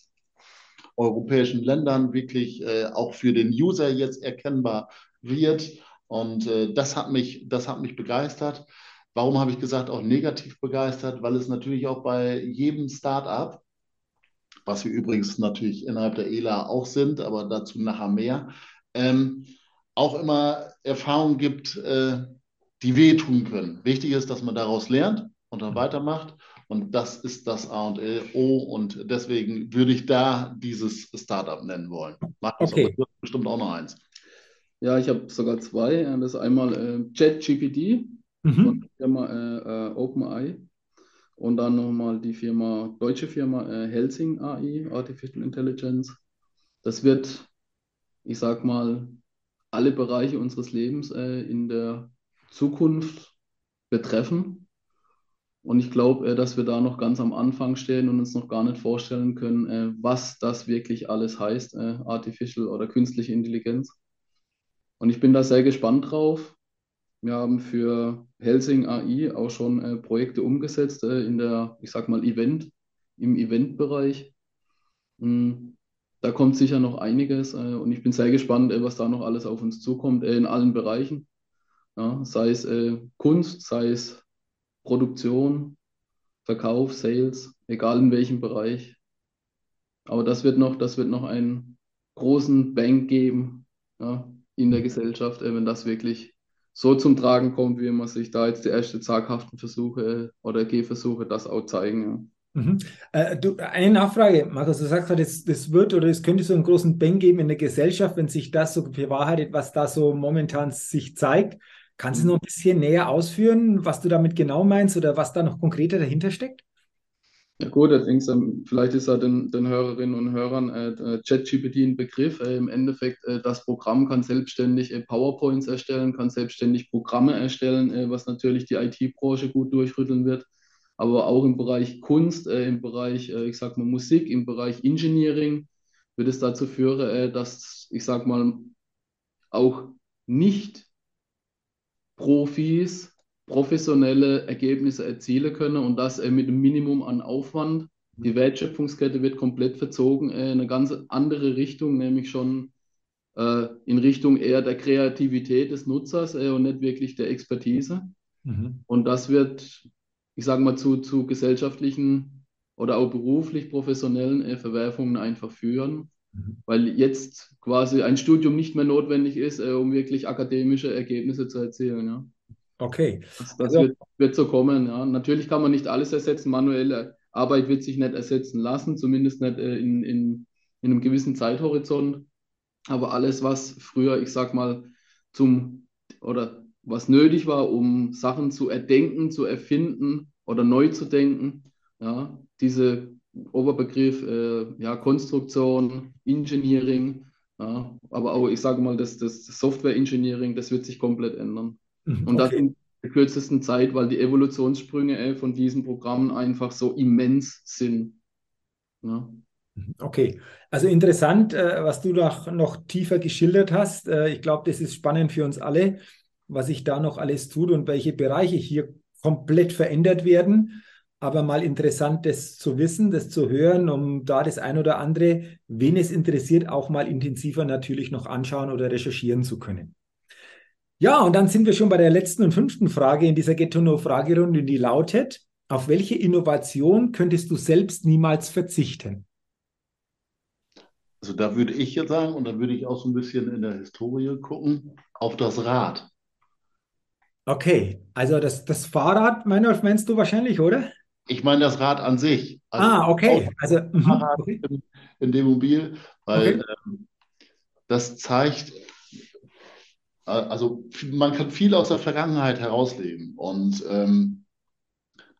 europäischen 0.95 1.63
Ländern 1.63 2.13
wirklich 2.13 2.61
äh, 2.61 2.85
auch 2.85 3.13
für 3.13 3.33
den 3.33 3.49
User 3.49 3.89
jetzt 3.89 4.23
erkennbar 4.23 4.89
wird. 5.21 5.71
Und 6.07 6.47
äh, 6.47 6.73
das, 6.73 6.95
hat 6.95 7.11
mich, 7.11 7.47
das 7.47 7.67
hat 7.67 7.81
mich 7.81 7.95
begeistert. 7.95 8.65
Warum 9.13 9.37
habe 9.39 9.51
ich 9.51 9.59
gesagt, 9.59 9.89
auch 9.89 10.01
negativ 10.01 10.59
begeistert? 10.61 11.21
Weil 11.21 11.35
es 11.35 11.47
natürlich 11.47 11.87
auch 11.87 12.03
bei 12.03 12.41
jedem 12.41 12.87
Startup, 12.87 13.61
was 14.65 14.85
wir 14.85 14.91
übrigens 14.91 15.37
natürlich 15.37 15.85
innerhalb 15.85 16.15
der 16.15 16.27
ELA 16.27 16.67
auch 16.67 16.85
sind, 16.85 17.19
aber 17.19 17.45
dazu 17.45 17.81
nachher 17.81 18.09
mehr, 18.09 18.49
ähm, 18.93 19.45
auch 19.95 20.15
immer 20.19 20.71
Erfahrungen 20.83 21.37
gibt, 21.37 21.75
äh, 21.77 22.23
die 22.83 22.95
wehtun 22.95 23.45
können. 23.45 23.79
Wichtig 23.83 24.11
ist, 24.11 24.29
dass 24.29 24.43
man 24.43 24.55
daraus 24.55 24.89
lernt 24.89 25.25
und 25.49 25.61
dann 25.61 25.75
weitermacht. 25.75 26.35
Und 26.67 26.93
das 26.93 27.17
ist 27.17 27.47
das 27.47 27.69
A 27.69 27.87
und 27.87 27.99
O. 28.33 28.57
Und 28.57 29.09
deswegen 29.09 29.73
würde 29.73 29.93
ich 29.93 30.05
da 30.05 30.53
dieses 30.57 31.09
Startup 31.15 31.63
nennen 31.63 31.89
wollen. 31.89 32.15
Markus, 32.41 32.71
okay. 32.71 32.95
bestimmt 33.21 33.47
auch 33.47 33.57
noch 33.57 33.73
eins. 33.73 33.95
Ja, 34.79 34.99
ich 34.99 35.09
habe 35.09 35.29
sogar 35.29 35.59
zwei. 35.59 36.03
Das 36.03 36.33
ist 36.33 36.39
einmal 36.39 36.73
äh, 36.73 37.13
ChatGPT 37.17 38.07
mhm. 38.43 38.53
von 38.53 38.81
der 38.81 38.89
Firma 38.97 39.25
äh, 39.25 39.57
äh, 39.57 39.95
OpenAI 39.95 40.57
und 41.35 41.57
dann 41.57 41.75
nochmal 41.75 42.19
die 42.19 42.33
Firma, 42.33 42.95
deutsche 42.99 43.27
Firma 43.27 43.67
äh, 43.69 43.87
Helsing 43.87 44.39
AI, 44.39 44.87
Artificial 44.91 45.43
Intelligence. 45.43 46.15
Das 46.83 47.03
wird, 47.03 47.47
ich 48.23 48.39
sag 48.39 48.63
mal, 48.63 49.07
alle 49.71 49.91
Bereiche 49.91 50.39
unseres 50.39 50.71
Lebens 50.71 51.11
äh, 51.11 51.41
in 51.41 51.67
der 51.67 52.09
Zukunft 52.51 53.35
betreffen. 53.89 54.67
Und 55.63 55.79
ich 55.79 55.91
glaube, 55.91 56.29
äh, 56.29 56.35
dass 56.35 56.55
wir 56.55 56.63
da 56.63 56.81
noch 56.81 56.97
ganz 56.97 57.19
am 57.19 57.33
Anfang 57.33 57.75
stehen 57.75 58.09
und 58.09 58.19
uns 58.19 58.33
noch 58.33 58.47
gar 58.47 58.63
nicht 58.63 58.77
vorstellen 58.77 59.35
können, 59.35 59.67
äh, 59.67 59.93
was 60.01 60.39
das 60.39 60.67
wirklich 60.67 61.09
alles 61.09 61.39
heißt, 61.39 61.75
äh, 61.75 61.97
Artificial 62.05 62.67
oder 62.67 62.87
künstliche 62.87 63.33
Intelligenz. 63.33 63.99
Und 64.99 65.09
ich 65.09 65.19
bin 65.19 65.33
da 65.33 65.43
sehr 65.43 65.63
gespannt 65.63 66.11
drauf. 66.11 66.55
Wir 67.21 67.33
haben 67.33 67.59
für 67.59 68.27
Helsing 68.39 68.87
AI 68.87 69.35
auch 69.35 69.49
schon 69.49 69.83
äh, 69.83 69.97
Projekte 69.97 70.43
umgesetzt 70.43 71.03
äh, 71.03 71.21
in 71.25 71.37
der, 71.37 71.77
ich 71.81 71.91
sag 71.91 72.09
mal, 72.09 72.23
Event, 72.23 72.71
im 73.17 73.35
Eventbereich. 73.35 74.33
Mhm. 75.17 75.77
Da 76.21 76.31
kommt 76.31 76.55
sicher 76.55 76.79
noch 76.79 76.97
einiges 76.97 77.53
äh, 77.53 77.57
und 77.57 77.91
ich 77.91 78.01
bin 78.03 78.11
sehr 78.11 78.31
gespannt, 78.31 78.71
äh, 78.71 78.83
was 78.83 78.95
da 78.95 79.07
noch 79.07 79.21
alles 79.21 79.45
auf 79.45 79.61
uns 79.61 79.81
zukommt, 79.81 80.23
äh, 80.23 80.35
in 80.35 80.45
allen 80.45 80.73
Bereichen. 80.73 81.27
Ja, 81.95 82.23
sei 82.23 82.49
es 82.49 82.65
äh, 82.65 82.97
Kunst, 83.17 83.61
sei 83.63 83.87
es 83.87 84.23
Produktion, 84.83 85.77
Verkauf, 86.43 86.93
Sales, 86.93 87.53
egal 87.67 87.99
in 87.99 88.11
welchem 88.11 88.39
Bereich. 88.39 88.95
Aber 90.05 90.23
das 90.23 90.43
wird 90.43 90.57
noch, 90.57 90.75
das 90.77 90.97
wird 90.97 91.09
noch 91.09 91.23
einen 91.23 91.77
großen 92.15 92.73
Bank 92.73 93.09
geben. 93.09 93.65
Ja, 93.99 94.31
in 94.57 94.71
der 94.71 94.81
Gesellschaft, 94.81 95.41
äh, 95.41 95.55
wenn 95.55 95.65
das 95.65 95.85
wirklich 95.85 96.33
so 96.73 96.95
zum 96.95 97.15
Tragen 97.15 97.53
kommt, 97.53 97.79
wie 97.79 97.89
man 97.89 98.07
sich 98.07 98.29
da 98.29 98.47
jetzt 98.47 98.65
die 98.65 98.69
ersten 98.69 99.01
zaghaften 99.01 99.57
Versuche 99.57 100.33
oder 100.41 100.65
Gehversuche 100.65 101.25
das 101.25 101.47
auch 101.47 101.65
zeigen. 101.65 102.29
Ja. 102.53 102.61
Mhm. 102.61 102.79
Äh, 103.13 103.37
du, 103.37 103.55
eine 103.57 103.91
Nachfrage, 103.91 104.45
Markus, 104.45 104.79
du 104.79 104.85
sagst 104.85 105.09
das, 105.11 105.43
das 105.43 105.71
wird 105.71 105.93
oder 105.93 106.07
es 106.07 106.23
könnte 106.23 106.43
so 106.43 106.53
einen 106.53 106.63
großen 106.63 106.97
Bang 106.97 107.19
geben 107.19 107.39
in 107.39 107.47
der 107.47 107.57
Gesellschaft, 107.57 108.17
wenn 108.17 108.27
sich 108.27 108.51
das 108.51 108.73
so 108.73 108.83
bewahrheitet, 108.83 109.53
was 109.53 109.73
da 109.73 109.87
so 109.87 110.13
momentan 110.13 110.71
sich 110.71 111.15
zeigt. 111.15 111.61
Kannst 111.97 112.21
du 112.21 112.25
mhm. 112.25 112.33
noch 112.33 112.37
ein 112.37 112.45
bisschen 112.45 112.79
näher 112.79 113.09
ausführen, 113.09 113.85
was 113.85 114.01
du 114.01 114.09
damit 114.09 114.35
genau 114.35 114.63
meinst 114.63 114.97
oder 114.97 115.17
was 115.17 115.33
da 115.33 115.43
noch 115.43 115.59
konkreter 115.59 115.99
dahinter 115.99 116.31
steckt? 116.31 116.63
Ja 117.59 117.69
gut, 117.69 117.91
allerdings, 117.91 118.27
ähm, 118.27 118.63
vielleicht 118.67 118.93
ist 118.93 119.07
ja 119.07 119.17
den, 119.17 119.49
den 119.49 119.67
Hörerinnen 119.67 120.15
und 120.15 120.31
Hörern 120.31 120.69
äh, 120.69 121.21
ChatGPT 121.27 121.77
ein 121.77 121.97
Begriff. 121.97 122.39
Äh, 122.39 122.55
Im 122.55 122.69
Endeffekt, 122.69 123.25
äh, 123.25 123.41
das 123.41 123.65
Programm 123.65 124.07
kann 124.07 124.21
selbstständig 124.21 124.93
äh, 124.93 125.01
PowerPoints 125.01 125.67
erstellen, 125.67 126.13
kann 126.15 126.29
selbstständig 126.29 126.91
Programme 126.91 127.33
erstellen, 127.33 127.91
äh, 127.91 128.09
was 128.09 128.27
natürlich 128.27 128.65
die 128.65 128.75
IT-Branche 128.75 129.49
gut 129.49 129.73
durchrütteln 129.73 130.25
wird 130.25 130.45
aber 130.97 131.27
auch 131.27 131.45
im 131.45 131.57
Bereich 131.57 132.01
Kunst, 132.01 132.47
äh, 132.47 132.67
im 132.67 132.81
Bereich, 132.81 133.29
äh, 133.29 133.45
ich 133.45 133.57
sag 133.57 133.77
mal, 133.77 133.85
Musik, 133.85 134.27
im 134.27 134.45
Bereich 134.45 134.83
Engineering 134.83 135.67
wird 136.15 136.27
es 136.27 136.39
dazu 136.39 136.65
führen, 136.65 137.09
äh, 137.09 137.31
dass, 137.31 137.87
ich 137.91 138.03
sag 138.03 138.25
mal, 138.25 138.53
auch 139.51 139.89
nicht 140.25 140.85
Profis 142.15 143.15
professionelle 143.47 144.45
Ergebnisse 144.47 145.05
erzielen 145.05 145.53
können 145.53 145.77
und 145.77 145.97
das 145.97 146.19
äh, 146.19 146.29
mit 146.29 146.47
einem 146.47 146.61
Minimum 146.61 147.03
an 147.03 147.21
Aufwand. 147.21 147.87
Die 148.19 148.35
Wertschöpfungskette 148.35 149.21
wird 149.21 149.37
komplett 149.37 149.77
verzogen 149.77 150.31
äh, 150.31 150.51
in 150.51 150.59
eine 150.59 150.67
ganz 150.67 150.93
andere 151.07 151.55
Richtung, 151.55 151.97
nämlich 151.97 152.29
schon 152.29 152.71
äh, 153.35 153.67
in 153.85 153.97
Richtung 153.97 154.37
eher 154.37 154.61
der 154.61 154.77
Kreativität 154.77 155.71
des 155.71 155.87
Nutzers 155.87 156.35
und 156.35 156.63
nicht 156.63 156.81
wirklich 156.81 157.15
der 157.15 157.29
Expertise. 157.29 158.01
Mhm. 158.43 158.81
Und 158.85 159.05
das 159.05 159.29
wird 159.29 159.87
ich 160.37 160.45
sage 160.45 160.61
mal, 160.61 160.77
zu, 160.77 160.97
zu 160.97 161.25
gesellschaftlichen 161.25 162.45
oder 162.77 162.97
auch 162.97 163.09
beruflich 163.09 163.69
professionellen 163.69 164.43
äh, 164.43 164.55
Verwerfungen 164.55 165.17
einfach 165.17 165.51
führen, 165.51 166.11
mhm. 166.31 166.57
weil 166.65 166.87
jetzt 166.87 167.55
quasi 167.59 168.03
ein 168.03 168.17
Studium 168.17 168.55
nicht 168.55 168.75
mehr 168.75 168.85
notwendig 168.85 169.35
ist, 169.35 169.59
äh, 169.59 169.71
um 169.71 169.91
wirklich 169.91 170.27
akademische 170.27 170.93
Ergebnisse 170.93 171.47
zu 171.47 171.59
erzielen. 171.59 172.05
Ja. 172.05 172.25
Okay. 172.79 173.21
Das, 173.37 173.57
das 173.57 173.67
also, 173.67 173.81
wird, 173.81 173.97
wird, 174.17 174.35
so 174.35 174.47
kommen. 174.47 174.87
Ja. 174.87 175.05
Natürlich 175.05 175.47
kann 175.47 175.61
man 175.61 175.71
nicht 175.71 175.87
alles 175.87 176.13
ersetzen. 176.13 176.49
Manuelle 176.49 177.17
Arbeit 177.31 177.67
wird 177.67 177.83
sich 177.83 177.97
nicht 177.97 178.13
ersetzen 178.13 178.59
lassen, 178.59 178.97
zumindest 178.97 179.41
nicht 179.41 179.57
äh, 179.57 179.77
in, 179.77 180.03
in, 180.03 180.45
in 180.81 180.91
einem 180.91 181.01
gewissen 181.01 181.35
Zeithorizont. 181.35 182.25
Aber 182.87 183.13
alles, 183.13 183.43
was 183.43 183.71
früher, 183.71 184.21
ich 184.21 184.31
sag 184.31 184.53
mal, 184.53 184.83
zum 185.33 185.87
oder 186.21 186.63
was 186.83 187.09
nötig 187.09 187.47
war, 187.47 187.69
um 187.69 188.13
Sachen 188.13 188.51
zu 188.51 188.69
erdenken, 188.69 189.29
zu 189.29 189.43
erfinden 189.45 190.31
oder 190.45 190.63
neu 190.63 190.89
zu 190.89 191.05
denken. 191.05 191.71
Ja, 191.99 192.39
diese 192.61 193.17
Oberbegriff 193.51 194.23
äh, 194.23 194.65
ja, 194.81 194.95
Konstruktion, 194.95 196.13
Engineering, 196.25 197.25
ja, 197.59 197.97
aber 198.09 198.33
auch, 198.33 198.47
ich 198.47 198.61
sage 198.61 198.81
mal, 198.81 198.97
das, 198.97 199.17
das 199.17 199.45
Software 199.45 199.95
Engineering, 199.95 200.55
das 200.55 200.71
wird 200.71 200.85
sich 200.85 200.99
komplett 200.99 201.35
ändern. 201.35 201.79
Mhm, 202.07 202.25
Und 202.25 202.37
das 202.37 202.51
in 202.51 202.75
der 203.03 203.11
kürzesten 203.11 203.61
Zeit, 203.61 203.93
weil 203.93 204.07
die 204.09 204.19
Evolutionssprünge 204.19 205.35
von 205.35 205.53
diesen 205.53 205.83
Programmen 205.83 206.31
einfach 206.31 206.71
so 206.71 206.93
immens 206.93 207.61
sind. 207.65 208.19
Ja. 209.03 209.29
Mhm, 209.75 209.95
okay, 209.99 210.41
also 210.71 210.87
interessant, 210.87 211.53
äh, 211.53 211.83
was 211.83 212.01
du 212.01 212.13
noch, 212.13 212.51
noch 212.51 212.77
tiefer 212.87 213.19
geschildert 213.19 213.71
hast. 213.71 214.07
Äh, 214.07 214.29
ich 214.29 214.41
glaube, 214.41 214.69
das 214.69 214.81
ist 214.81 214.95
spannend 214.95 215.31
für 215.31 215.45
uns 215.45 215.59
alle 215.59 215.99
was 216.49 216.67
sich 216.67 216.85
da 216.85 216.99
noch 217.01 217.19
alles 217.19 217.49
tut 217.49 217.71
und 217.71 217.87
welche 217.89 218.13
Bereiche 218.13 218.55
hier 218.55 218.95
komplett 219.21 219.73
verändert 219.73 220.23
werden. 220.23 220.81
Aber 221.19 221.43
mal 221.43 221.61
interessant, 221.63 222.25
das 222.25 222.57
zu 222.57 222.79
wissen, 222.79 223.11
das 223.11 223.29
zu 223.29 223.49
hören, 223.49 223.89
um 223.89 224.25
da 224.25 224.43
das 224.43 224.57
ein 224.57 224.79
oder 224.79 224.97
andere, 224.99 225.43
wen 225.67 225.97
es 225.97 226.11
interessiert, 226.11 226.69
auch 226.69 226.89
mal 226.89 227.07
intensiver 227.09 227.65
natürlich 227.65 228.11
noch 228.11 228.27
anschauen 228.27 228.71
oder 228.71 228.91
recherchieren 228.91 229.43
zu 229.43 229.59
können. 229.59 229.96
Ja, 230.99 231.21
und 231.21 231.33
dann 231.33 231.47
sind 231.47 231.65
wir 231.65 231.73
schon 231.73 231.89
bei 231.89 231.97
der 231.97 232.09
letzten 232.09 232.43
und 232.43 232.53
fünften 232.53 232.89
Frage 232.89 233.27
in 233.27 233.35
dieser 233.35 233.53
Ghetto-No-Fragerunde, 233.53 234.63
die 234.63 234.77
lautet, 234.77 235.41
auf 235.69 235.87
welche 235.87 236.15
Innovation 236.15 237.11
könntest 237.11 237.51
du 237.51 237.55
selbst 237.55 238.05
niemals 238.05 238.49
verzichten? 238.49 239.25
Also 241.21 241.33
da 241.33 241.55
würde 241.55 241.73
ich 241.73 241.93
jetzt 241.95 242.09
sagen, 242.09 242.33
und 242.33 242.45
da 242.45 242.57
würde 242.57 242.73
ich 242.73 242.85
auch 242.85 243.01
so 243.01 243.09
ein 243.09 243.13
bisschen 243.13 243.53
in 243.53 243.61
der 243.61 243.73
Historie 243.73 244.39
gucken, 244.41 244.95
auf 245.13 245.35
das 245.35 245.63
Rad. 245.63 246.09
Okay, 247.45 248.01
also 248.13 248.39
das, 248.39 248.65
das 248.65 248.85
Fahrrad, 248.85 249.45
Meinolf, 249.45 249.83
meinst 249.83 250.09
du 250.09 250.17
wahrscheinlich, 250.17 250.59
oder? 250.59 250.91
Ich 251.27 251.43
meine 251.43 251.61
das 251.61 251.79
Rad 251.79 251.99
an 251.99 252.17
sich. 252.17 252.59
Also 252.69 252.87
ah, 252.87 253.07
okay. 253.09 253.49
Also, 253.59 253.81
mhm, 253.81 254.01
Fahrrad 254.01 254.39
okay. 254.39 254.61
In, 254.69 254.83
in, 255.19 255.31
dem 255.31 255.45
Mobil, 255.45 255.97
weil 256.25 256.55
okay. 256.55 256.63
ähm, 256.85 257.07
das 257.87 258.17
zeigt, 258.17 258.73
also 260.27 260.83
man 261.11 261.33
kann 261.33 261.51
viel 261.51 261.73
aus 261.73 261.87
der 261.87 261.99
Vergangenheit 261.99 262.59
herausleben. 262.59 263.33
Und 263.37 263.83
ähm, 263.89 264.45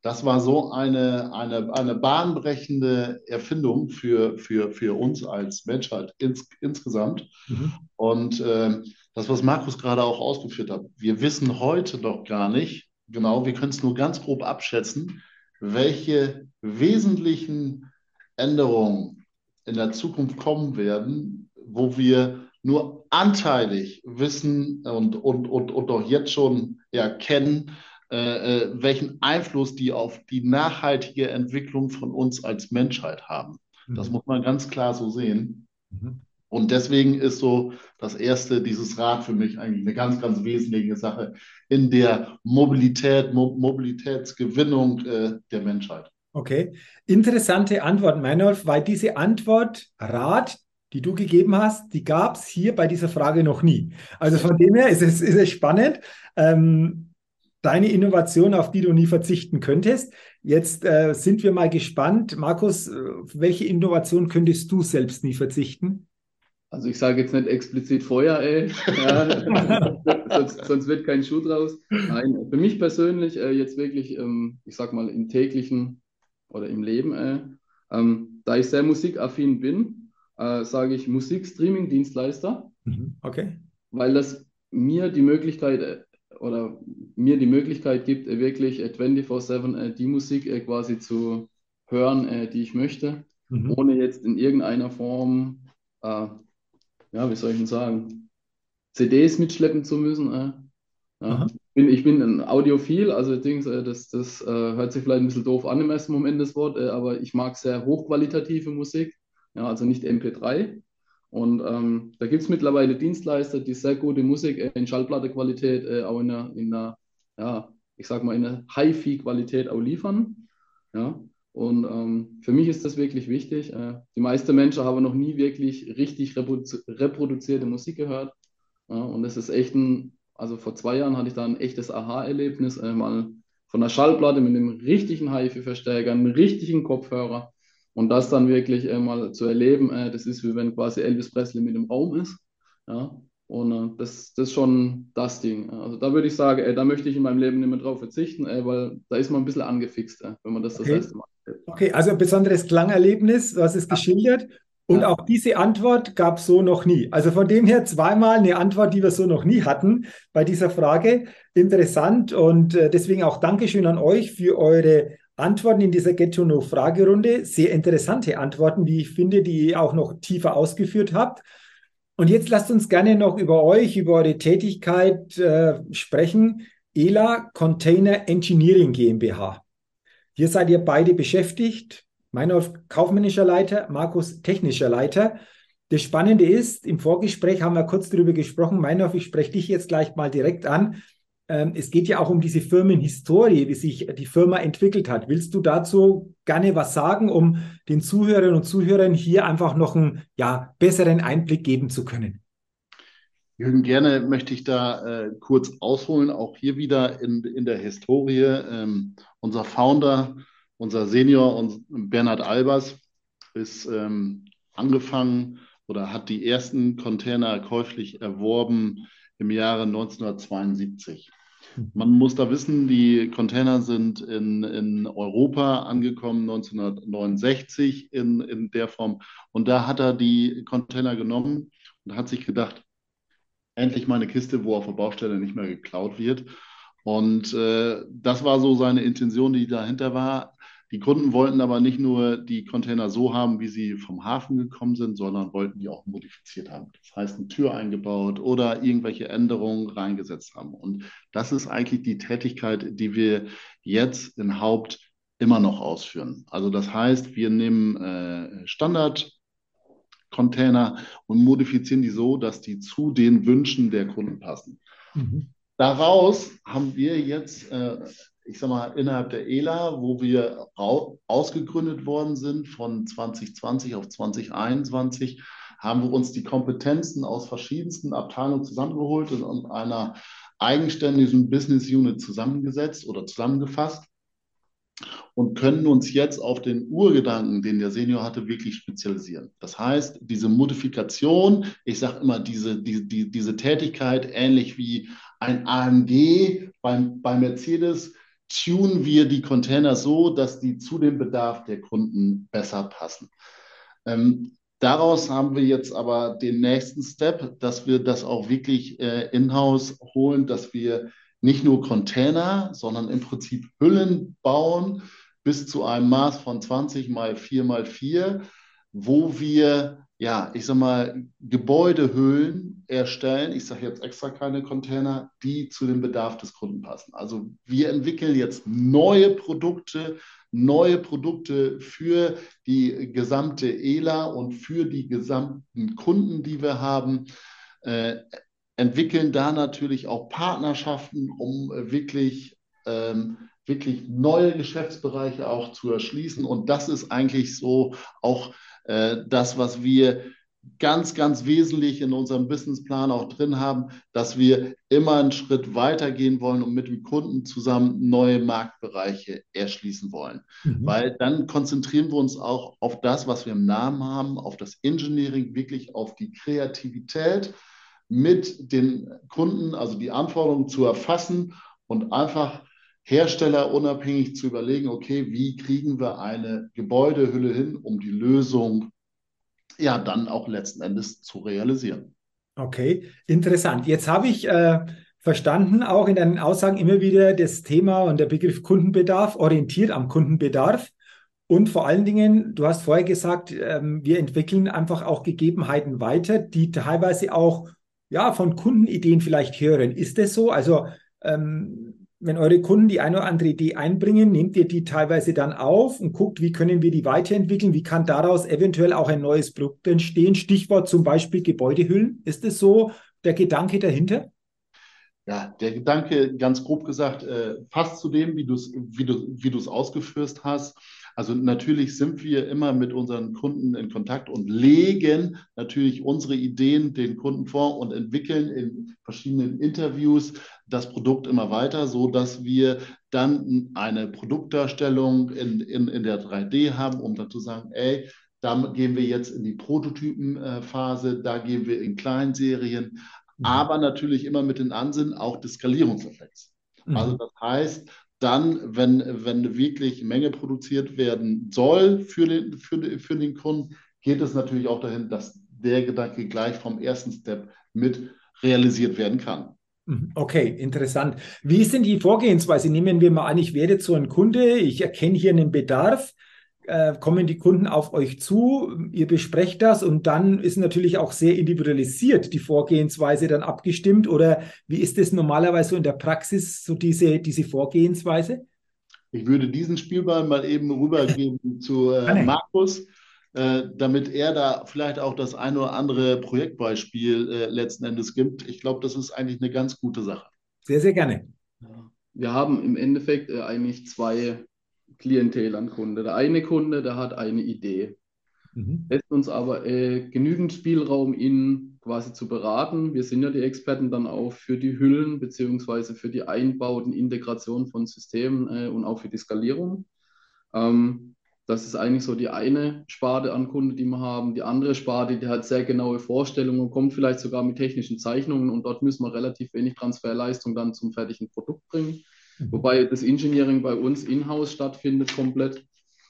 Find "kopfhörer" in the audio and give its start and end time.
136.83-137.51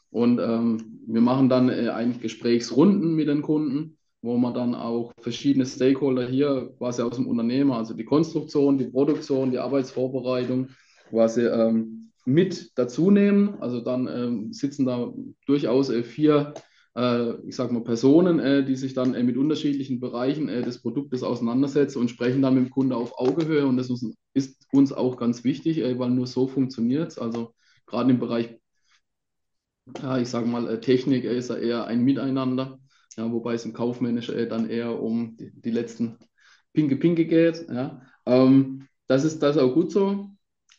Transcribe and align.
Und 0.09 0.39
ähm, 0.39 1.01
wir 1.07 1.21
machen 1.21 1.49
dann 1.49 1.69
äh, 1.69 1.89
eigentlich 1.89 2.21
Gesprächsrunden 2.21 3.13
mit 3.15 3.27
den 3.27 3.41
Kunden, 3.41 3.97
wo 4.21 4.37
man 4.37 4.53
dann 4.53 4.73
auch 4.73 5.13
verschiedene 5.19 5.65
Stakeholder 5.65 6.27
hier 6.27 6.73
quasi 6.77 7.01
aus 7.01 7.15
dem 7.17 7.27
Unternehmen, 7.27 7.71
also 7.71 7.93
die 7.93 8.05
Konstruktion, 8.05 8.77
die 8.77 8.87
Produktion, 8.87 9.51
die 9.51 9.59
Arbeitsvorbereitung 9.59 10.69
quasi 11.09 11.41
ähm, 11.41 12.11
mit 12.25 12.71
dazu 12.75 13.11
nehmen. 13.11 13.55
Also 13.61 13.81
dann 13.81 14.07
ähm, 14.07 14.53
sitzen 14.53 14.85
da 14.85 15.11
durchaus 15.45 15.89
äh, 15.89 16.03
vier 16.03 16.53
ich 17.47 17.55
sage 17.55 17.73
mal, 17.73 17.83
Personen, 17.83 18.39
äh, 18.39 18.65
die 18.65 18.75
sich 18.75 18.95
dann 18.95 19.13
äh, 19.13 19.21
mit 19.21 19.37
unterschiedlichen 19.37 19.99
Bereichen 19.99 20.47
des 20.47 20.81
Produktes 20.81 21.21
auseinandersetzen 21.21 21.99
und 21.99 22.09
sprechen 22.09 22.41
dann 22.41 22.55
mit 22.55 22.65
dem 22.65 22.71
Kunde 22.71 22.95
auf 22.95 23.19
Augehöhe. 23.19 23.67
Und 23.67 23.77
das 23.77 23.91
ist 24.33 24.65
uns 24.71 24.91
auch 24.91 25.17
ganz 25.17 25.43
wichtig, 25.43 25.83
weil 25.99 26.09
nur 26.09 26.25
so 26.25 26.47
funktioniert 26.47 27.11
es. 27.11 27.19
Also 27.19 27.53
gerade 27.85 28.09
im 28.09 28.19
Bereich, 28.19 28.57
ja, 30.01 30.17
ich 30.17 30.27
sage 30.27 30.47
mal, 30.47 30.79
Technik 30.81 31.23
ist 31.23 31.49
er 31.49 31.59
eher 31.59 31.85
ein 31.85 32.03
Miteinander, 32.03 32.79
ja, 33.15 33.31
wobei 33.31 33.53
es 33.53 33.65
im 33.65 33.73
Kaufmännischen 33.73 34.49
dann 34.49 34.69
eher 34.69 34.99
um 34.99 35.37
die, 35.37 35.51
die 35.53 35.71
letzten 35.71 36.17
Pinke-Pinke 36.73 37.25
geht. 37.25 37.67
Ja. 37.69 38.01
Ähm, 38.25 38.87
das, 39.07 39.23
ist, 39.23 39.39
das 39.43 39.55
ist 39.55 39.61
auch 39.61 39.73
gut 39.73 39.91
so. 39.91 40.31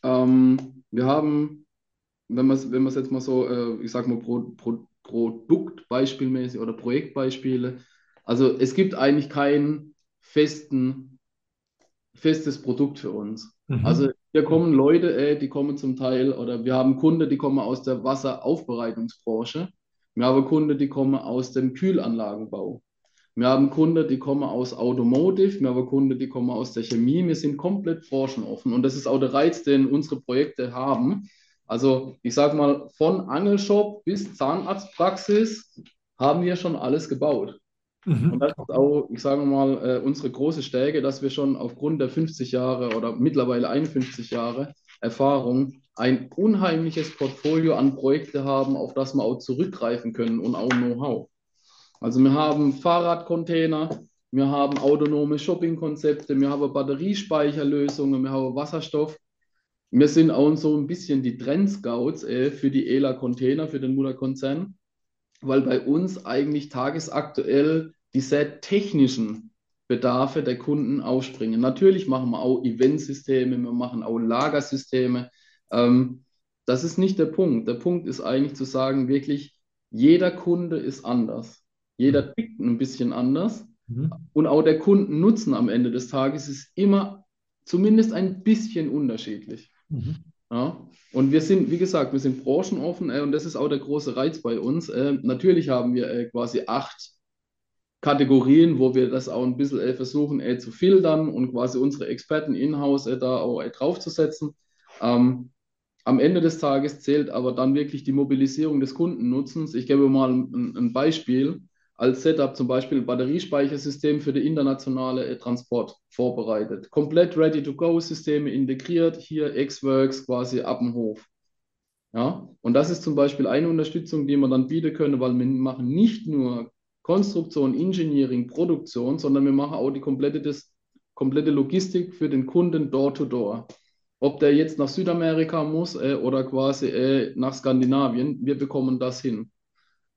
Ähm, 0.03 0.83
wir 0.91 1.05
haben, 1.05 1.65
wenn 2.27 2.45
man 2.45 2.57
es 2.57 2.71
wenn 2.71 2.85
jetzt 2.85 3.11
mal 3.11 3.21
so, 3.21 3.79
ich 3.81 3.91
sage 3.91 4.09
mal, 4.09 4.19
pro, 4.19 4.41
pro 4.57 4.88
Produktbeispielmäßig 5.03 6.59
oder 6.59 6.73
Projektbeispiele. 6.73 7.79
Also 8.23 8.57
es 8.57 8.75
gibt 8.75 8.93
eigentlich 8.93 9.29
kein 9.29 9.95
festen, 10.21 11.19
festes 12.13 12.61
Produkt 12.61 12.99
für 12.99 13.11
uns. 13.11 13.55
Mhm. 13.67 13.85
Also 13.85 14.09
hier 14.31 14.43
kommen 14.43 14.73
Leute, 14.73 15.15
äh, 15.15 15.39
die 15.39 15.49
kommen 15.49 15.77
zum 15.77 15.95
Teil, 15.95 16.33
oder 16.33 16.63
wir 16.63 16.75
haben 16.75 16.97
Kunden, 16.97 17.29
die 17.29 17.37
kommen 17.37 17.59
aus 17.59 17.81
der 17.81 18.03
Wasseraufbereitungsbranche. 18.03 19.69
Wir 20.15 20.25
haben 20.25 20.45
Kunden, 20.45 20.77
die 20.77 20.89
kommen 20.89 21.15
aus 21.15 21.51
dem 21.51 21.73
Kühlanlagenbau. 21.73 22.83
Wir 23.35 23.47
haben 23.47 23.69
Kunden, 23.69 24.07
die 24.07 24.19
kommen 24.19 24.43
aus 24.43 24.73
Automotive, 24.73 25.61
wir 25.61 25.69
haben 25.69 25.85
Kunden, 25.85 26.19
die 26.19 26.27
kommen 26.27 26.49
aus 26.49 26.73
der 26.73 26.83
Chemie. 26.83 27.25
Wir 27.25 27.35
sind 27.35 27.57
komplett 27.57 28.09
branchenoffen 28.09 28.73
und 28.73 28.83
das 28.83 28.95
ist 28.95 29.07
auch 29.07 29.19
der 29.19 29.33
Reiz, 29.33 29.63
den 29.63 29.87
unsere 29.87 30.19
Projekte 30.19 30.73
haben, 30.73 31.29
also 31.69 32.17
ich 32.23 32.33
sage 32.33 32.57
mal, 32.57 32.89
von 32.97 33.29
Angelshop 33.29 34.03
bis 34.03 34.35
Zahnarztpraxis 34.35 35.79
haben 36.17 36.41
wir 36.41 36.55
schon 36.55 36.75
alles 36.75 37.07
gebaut. 37.07 37.59
Mhm. 38.05 38.33
Und 38.33 38.39
das 38.39 38.53
ist 38.53 38.71
auch, 38.71 39.07
ich 39.11 39.21
sage 39.21 39.45
mal, 39.45 39.77
äh, 39.87 39.99
unsere 39.99 40.31
große 40.31 40.63
Stärke, 40.63 41.03
dass 41.03 41.21
wir 41.21 41.29
schon 41.29 41.55
aufgrund 41.55 42.01
der 42.01 42.09
50 42.09 42.51
Jahre 42.51 42.97
oder 42.97 43.15
mittlerweile 43.15 43.69
51 43.69 44.31
Jahre 44.31 44.73
Erfahrung 44.99 45.83
ein 45.95 46.31
unheimliches 46.35 47.15
Portfolio 47.15 47.75
an 47.75 47.95
Projekte 47.95 48.43
haben, 48.43 48.75
auf 48.75 48.95
das 48.95 49.13
wir 49.13 49.23
auch 49.23 49.37
zurückgreifen 49.37 50.11
können 50.13 50.39
und 50.39 50.55
auch 50.55 50.69
Know-how. 50.69 51.29
Also 52.01 52.19
wir 52.19 52.33
haben 52.33 52.73
Fahrradcontainer, 52.73 53.89
wir 54.31 54.47
haben 54.47 54.79
autonome 54.79 55.37
Shoppingkonzepte, 55.37 56.39
wir 56.39 56.49
haben 56.49 56.73
Batteriespeicherlösungen, 56.73 58.23
wir 58.23 58.31
haben 58.31 58.55
Wasserstoff 58.55 59.19
wir 59.91 60.07
sind 60.07 60.31
auch 60.31 60.55
so 60.55 60.77
ein 60.77 60.87
bisschen 60.87 61.23
die 61.23 61.37
Trendscouts 61.37 62.23
äh, 62.23 62.51
für 62.51 62.69
die 62.69 62.87
ELA 62.87 63.13
Container, 63.13 63.67
für 63.67 63.79
den 63.79 63.95
Mutterkonzern, 63.95 64.75
weil 65.41 65.61
bei 65.61 65.81
uns 65.81 66.25
eigentlich 66.25 66.69
tagesaktuell 66.69 67.93
die 68.13 68.21
sehr 68.21 68.61
technischen 68.61 69.51
Bedarfe 69.87 70.43
der 70.43 70.57
Kunden 70.57 71.01
aufspringen. 71.01 71.59
Natürlich 71.59 72.07
machen 72.07 72.29
wir 72.29 72.39
auch 72.39 72.63
Eventsysteme, 72.63 73.57
wir 73.57 73.71
machen 73.71 74.03
auch 74.03 74.19
Lagersysteme. 74.19 75.31
Ähm, 75.71 76.23
das 76.65 76.83
ist 76.83 76.99
nicht 76.99 77.17
der 77.17 77.25
Punkt. 77.25 77.67
Der 77.67 77.73
Punkt 77.73 78.07
ist 78.07 78.21
eigentlich 78.21 78.53
zu 78.53 78.65
sagen, 78.65 79.07
wirklich, 79.07 79.55
jeder 79.89 80.29
Kunde 80.29 80.77
ist 80.77 81.03
anders. 81.03 81.63
Jeder 81.97 82.27
mhm. 82.27 82.33
tickt 82.35 82.59
ein 82.59 82.77
bisschen 82.77 83.11
anders. 83.11 83.65
Mhm. 83.87 84.11
Und 84.33 84.45
auch 84.45 84.61
der 84.61 84.77
Kundennutzen 84.77 85.55
am 85.55 85.69
Ende 85.69 85.89
des 85.89 86.09
Tages 86.09 86.47
ist 86.47 86.71
immer 86.75 87.25
zumindest 87.65 88.13
ein 88.13 88.43
bisschen 88.43 88.89
unterschiedlich. 88.89 89.71
Mhm. 89.89 90.15
Ja. 90.51 90.89
Und 91.11 91.31
wir 91.31 91.41
sind, 91.41 91.69
wie 91.71 91.77
gesagt, 91.77 92.13
wir 92.13 92.19
sind 92.19 92.43
branchenoffen 92.43 93.09
äh, 93.09 93.21
und 93.21 93.31
das 93.31 93.45
ist 93.45 93.55
auch 93.55 93.67
der 93.67 93.79
große 93.79 94.15
Reiz 94.15 94.41
bei 94.41 94.59
uns. 94.59 94.89
Äh, 94.89 95.17
natürlich 95.21 95.69
haben 95.69 95.93
wir 95.93 96.09
äh, 96.09 96.25
quasi 96.29 96.63
acht 96.67 97.11
Kategorien, 98.01 98.79
wo 98.79 98.95
wir 98.95 99.09
das 99.09 99.27
auch 99.27 99.43
ein 99.43 99.57
bisschen 99.57 99.79
äh, 99.79 99.93
versuchen 99.93 100.39
äh, 100.39 100.57
zu 100.57 100.71
filtern 100.71 101.29
und 101.29 101.51
quasi 101.51 101.77
unsere 101.77 102.07
Experten 102.07 102.55
in-house 102.55 103.07
äh, 103.07 103.17
da 103.17 103.37
auch 103.37 103.61
draufzusetzen. 103.63 104.55
Ähm, 105.01 105.51
am 106.05 106.19
Ende 106.19 106.41
des 106.41 106.59
Tages 106.59 107.01
zählt 107.01 107.29
aber 107.29 107.51
dann 107.51 107.75
wirklich 107.75 108.03
die 108.03 108.13
Mobilisierung 108.13 108.79
des 108.79 108.93
Kundennutzens. 108.93 109.75
Ich 109.75 109.85
gebe 109.85 110.09
mal 110.09 110.31
ein, 110.31 110.75
ein 110.77 110.93
Beispiel 110.93 111.61
als 111.99 112.23
Setup 112.23 112.55
zum 112.55 112.67
Beispiel 112.67 113.01
Batteriespeichersystem 113.01 114.21
für 114.21 114.31
den 114.31 114.43
internationalen 114.43 115.27
äh, 115.27 115.37
Transport 115.37 115.97
vorbereitet. 116.09 116.89
Komplett 116.91 117.37
Ready-to-Go-Systeme 117.37 118.49
integriert, 118.49 119.17
hier 119.17 119.53
X-Works 119.53 120.25
quasi 120.25 120.61
ab 120.61 120.79
dem 120.79 120.93
Hof. 120.93 121.25
Ja, 122.13 122.47
und 122.61 122.73
das 122.73 122.89
ist 122.89 123.03
zum 123.03 123.15
Beispiel 123.15 123.47
eine 123.47 123.67
Unterstützung, 123.67 124.27
die 124.27 124.37
man 124.37 124.49
dann 124.49 124.67
bieten 124.67 124.93
können, 124.93 125.19
weil 125.19 125.37
wir 125.37 125.45
machen 125.45 125.89
nicht 125.89 126.25
nur 126.25 126.71
Konstruktion, 127.01 127.77
Engineering, 127.77 128.47
Produktion, 128.47 129.19
sondern 129.19 129.43
wir 129.43 129.51
machen 129.51 129.73
auch 129.73 129.91
die 129.91 129.99
komplette, 129.99 130.41
das, 130.41 130.73
komplette 131.15 131.51
Logistik 131.51 132.15
für 132.15 132.29
den 132.29 132.45
Kunden 132.45 132.91
Door-to-Door. 132.91 133.67
-Door. 133.67 133.75
Ob 134.21 134.39
der 134.39 134.55
jetzt 134.55 134.79
nach 134.79 134.87
Südamerika 134.87 135.65
muss 135.65 135.95
äh, 135.95 136.13
oder 136.15 136.45
quasi 136.45 136.87
äh, 136.87 137.33
nach 137.35 137.53
Skandinavien, 137.53 138.39
wir 138.41 138.57
bekommen 138.57 138.99
das 138.99 139.21
hin. 139.21 139.51